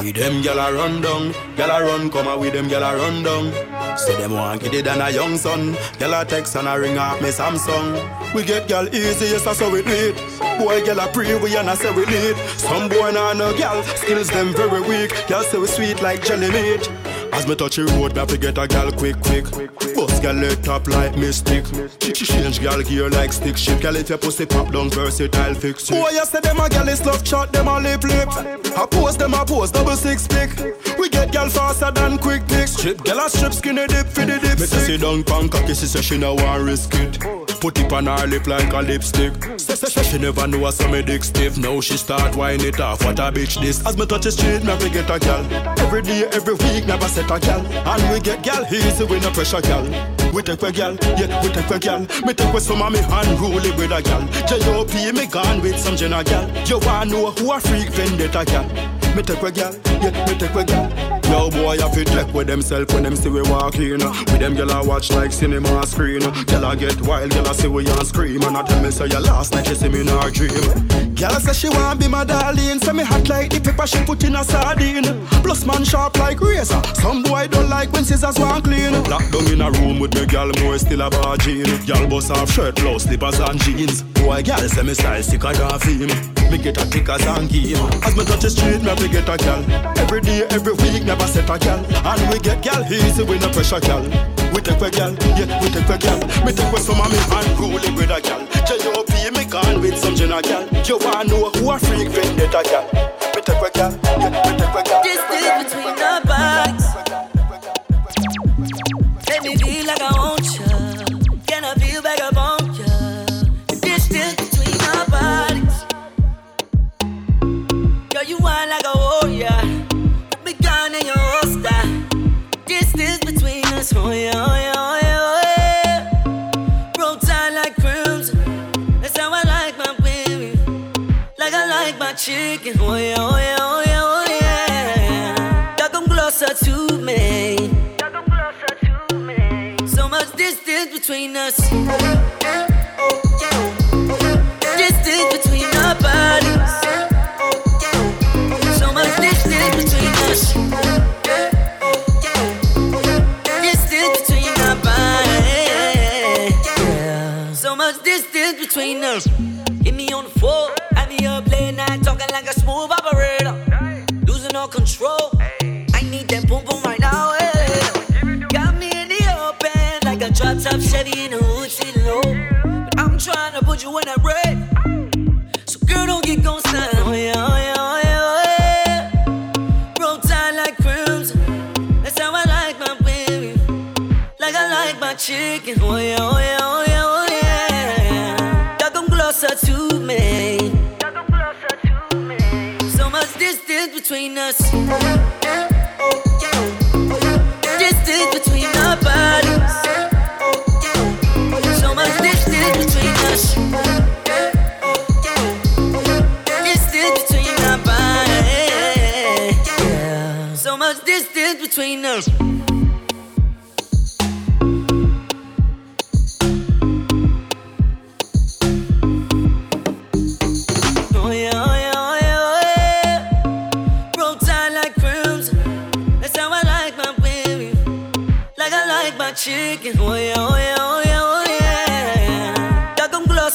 [0.06, 2.95] With them gyal a run down, gyal a run come out with them gyal a
[2.95, 3.75] run down.
[3.98, 5.74] Say them want get it than a young son.
[6.00, 8.34] Gyal a text and a ring off me Samsung.
[8.34, 10.16] We get gyal easy, yes that's how we need.
[10.60, 12.36] Boy gyal a pre, we and I say we need.
[12.58, 15.12] Some boy nah no gyal, skills them very weak.
[15.28, 16.90] Gyal say we sweet like jelly meat.
[17.32, 19.46] As me touch the road, me have to get a gal quick, quick.
[19.96, 21.66] Bust gal leg top like mystic.
[22.00, 23.82] She change gal gear like stick shift.
[23.82, 25.94] Gal if your pussy pop down versatile fix it.
[25.94, 28.30] Boy, you say them a gal is love shot, them a lip lip.
[28.78, 30.50] I post them a post double six pick.
[30.98, 32.68] We get gal faster than quick pick.
[32.68, 34.60] Strip gal a strip skinny dip for the dip.
[34.60, 37.20] Me say sit down pan cocky, she say she no want risk it.
[37.60, 39.34] Put it on her lip like a lipstick.
[39.60, 41.57] Say, say, say she never know what's me dick stiff.
[41.57, 43.03] Now she start whine it off.
[43.03, 43.86] What a bitch this.
[43.86, 45.44] As me touch the street, me have get a gal.
[45.80, 47.66] Every day, every week, never set a gal.
[47.66, 49.84] And we get gal easy with no pressure gal.
[50.34, 52.02] We take a gal, yeah, we take a gal.
[52.26, 54.28] Me take with some of me unruly with a gal.
[54.48, 55.12] J.O.P.
[55.14, 56.45] me gone with some Jenna gal.
[56.68, 58.66] You wanna know who a freak vendetta gal?
[59.16, 61.15] Me take a gal, yeah, me take a gal.
[61.30, 64.00] Yo boy, I fit take with themself when them see we walk in.
[64.00, 66.22] With them gyal I watch like cinema screen.
[66.22, 68.44] Gyal I get wild, gyal I see we and scream.
[68.44, 70.52] And I tell me say you last night you see me in her dream.
[71.16, 74.24] Gyal say she want be my darling, say me hot like the pepper she put
[74.24, 75.26] in a sardine.
[75.44, 76.82] Plus man sharp like razor.
[76.96, 78.94] Some boy don't like when scissors want clean.
[79.06, 81.66] Locked down in a room with me gyal, boy still a bargain.
[81.88, 84.04] Gyal bust off shirt, blouse, slippers and jeans.
[84.04, 86.35] Boy gyal say me style sicker than film.
[86.52, 87.78] Me get a thicker than game.
[88.04, 89.64] As me touch the street, me have to get a gal.
[89.98, 91.80] Every day, every week, never set a gal.
[91.80, 94.02] And we get gal easy with no pressure gal.
[94.54, 96.20] We take a gal, yeah, we take a gal.
[96.46, 98.46] Me take with some of me unruly with a gal.
[98.66, 99.12] J.O.P.
[99.36, 100.64] me gone with some Jenna gal.
[100.86, 102.86] You wanna know who a freak vendetta gal?
[103.36, 105.04] Me take a gal, yeah, me take a gal.
[105.04, 106.22] Distance between our
[132.26, 132.76] chicken.
[132.80, 135.76] Oh yeah, oh yeah, oh yeah, oh yeah.
[135.78, 137.70] Y'all come closer to me.
[139.88, 141.56] So much distance between us.
[170.96, 172.22] Chevy in a hood sitting low.
[172.22, 174.56] But I'm trying to put you in that red.
[175.68, 176.90] So girl, don't get gon' style.
[177.04, 179.94] Oh yeah, oh yeah, oh yeah, oh yeah.
[180.00, 181.38] Roll tight like crimson.
[182.02, 183.60] That's how I like my baby.
[184.40, 185.76] Like I like my chicken.
[185.82, 188.78] Oh yeah, oh yeah, oh yeah, oh yeah.
[188.80, 190.60] Y'all come closer to me.
[192.88, 194.62] So much distance between us.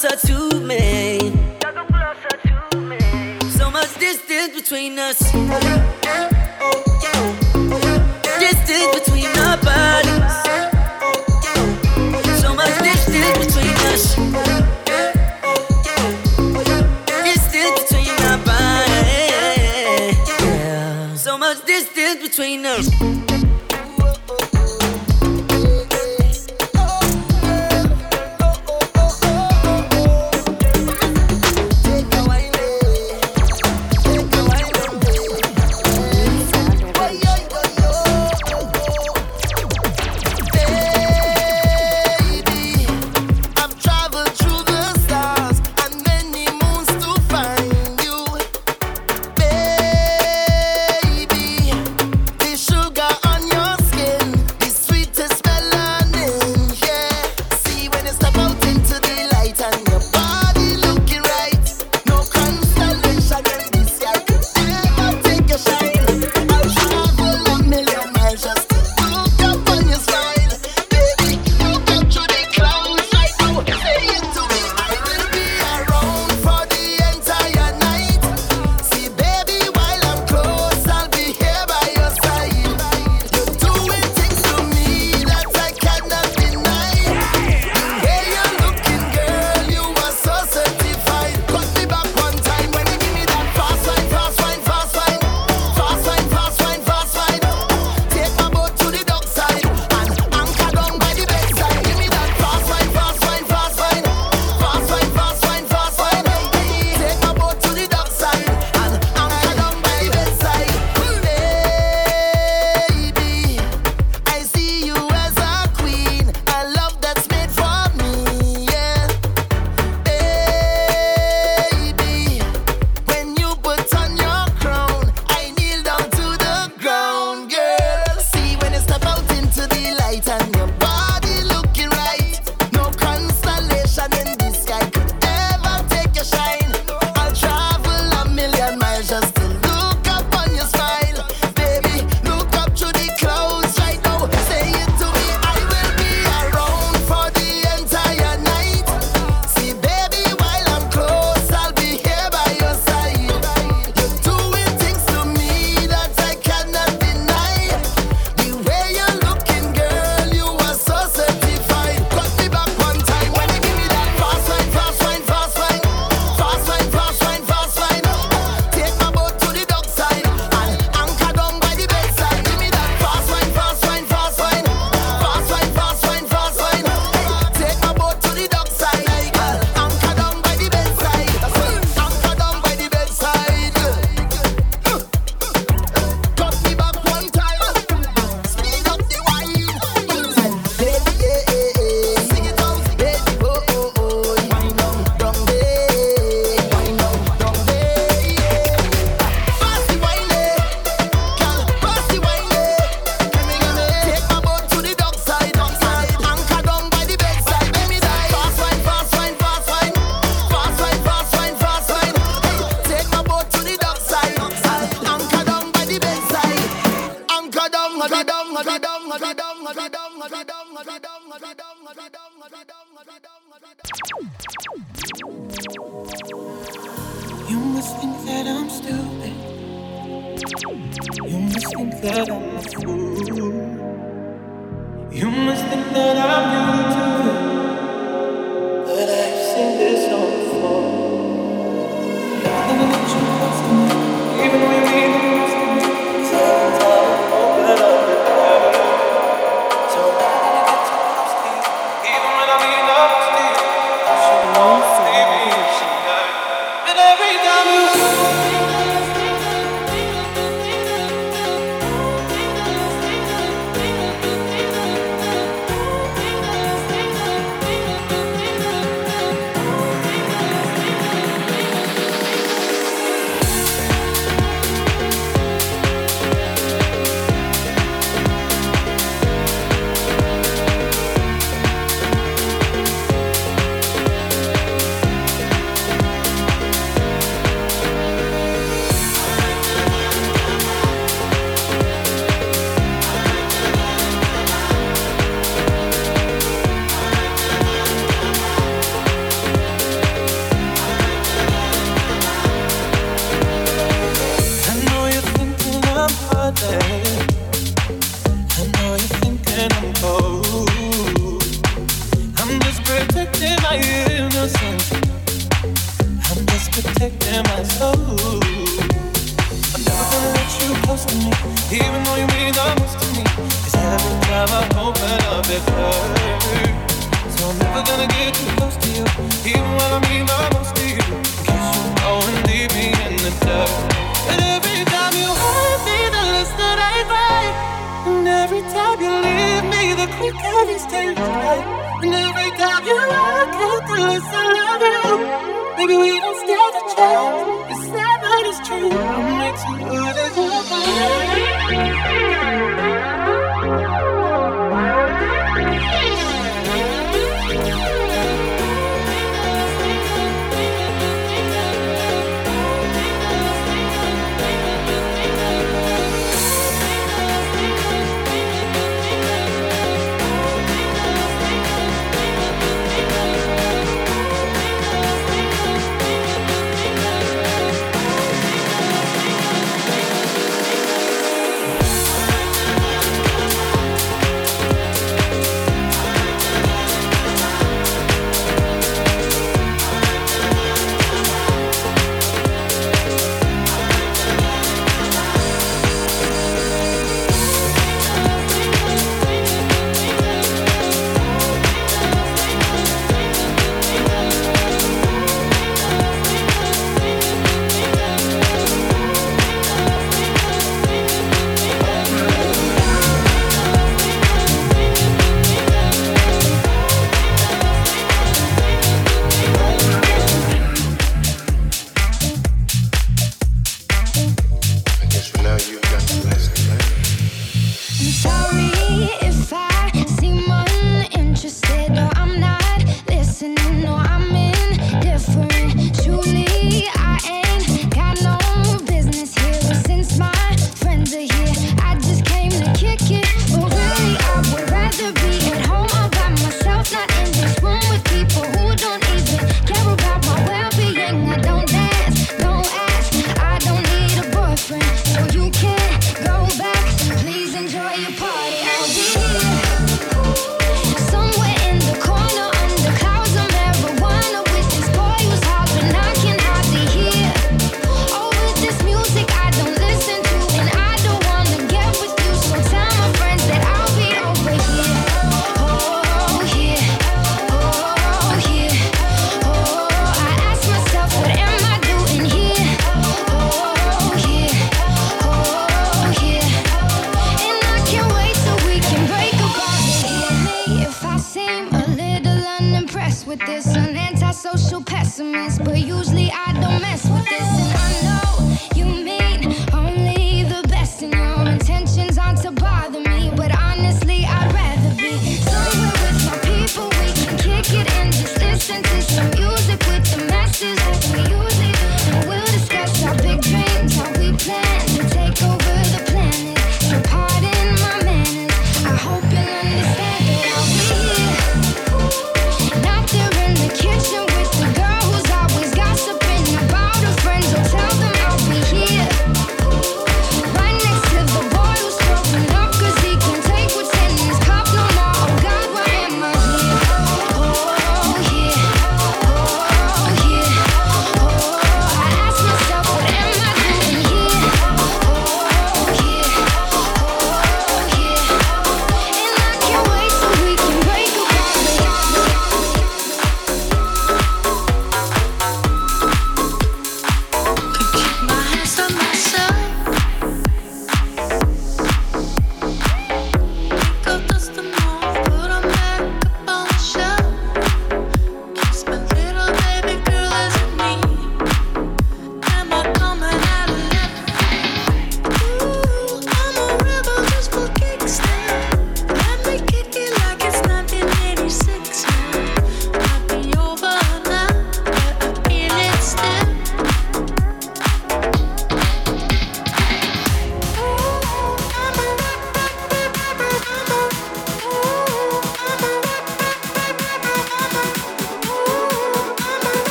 [0.00, 1.18] Closer to me.
[3.50, 5.87] So much distance between us.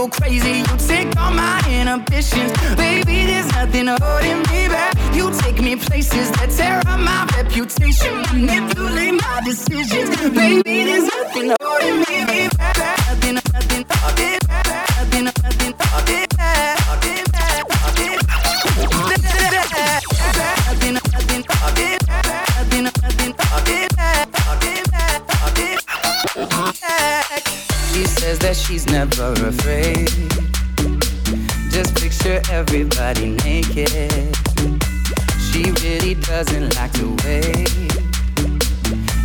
[0.00, 0.58] Go crazy.
[0.68, 3.26] You take all my inhibitions, baby.
[3.30, 4.94] There's nothing holding me back.
[5.14, 10.08] You take me places that tear up my reputation, manipulate my decisions.
[10.30, 12.76] Baby, there's nothing holding me back.
[13.08, 15.40] Nothing, nothing, nothing, nothing, nothing.
[27.50, 27.69] She
[28.30, 30.06] says that she's never afraid.
[31.72, 34.36] Just picture everybody naked
[35.50, 37.90] she really doesn't like to wait.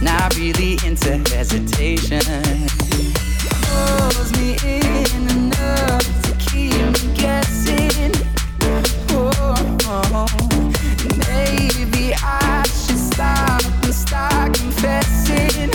[0.02, 2.20] Not really into hesitation.
[3.68, 8.12] Pulls me in enough to keep me guessing.
[9.12, 10.26] Oh,
[11.30, 15.75] maybe I should stop and start confessing.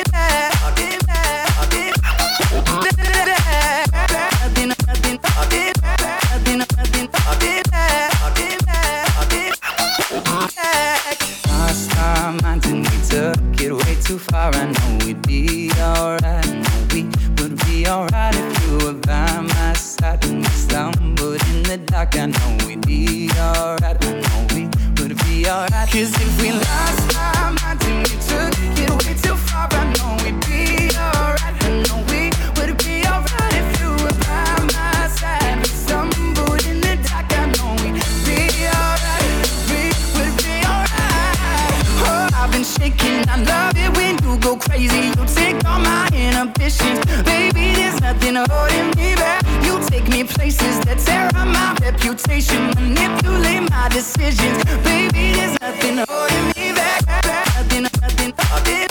[14.41, 14.55] Far.
[14.55, 16.25] I know we'd be alright.
[16.25, 17.03] I know we
[17.37, 20.23] would be alright if you were by my side.
[20.25, 23.97] When we stumbled in the dark, I know we'd be alright.
[24.05, 24.63] I know we
[24.97, 25.89] would be alright.
[25.91, 27.10] Cause if we last
[52.11, 55.31] reputation, manipulate my decisions, baby.
[55.33, 57.05] There's nothing holding me back.
[57.55, 58.90] Nothing, nothing, nothing,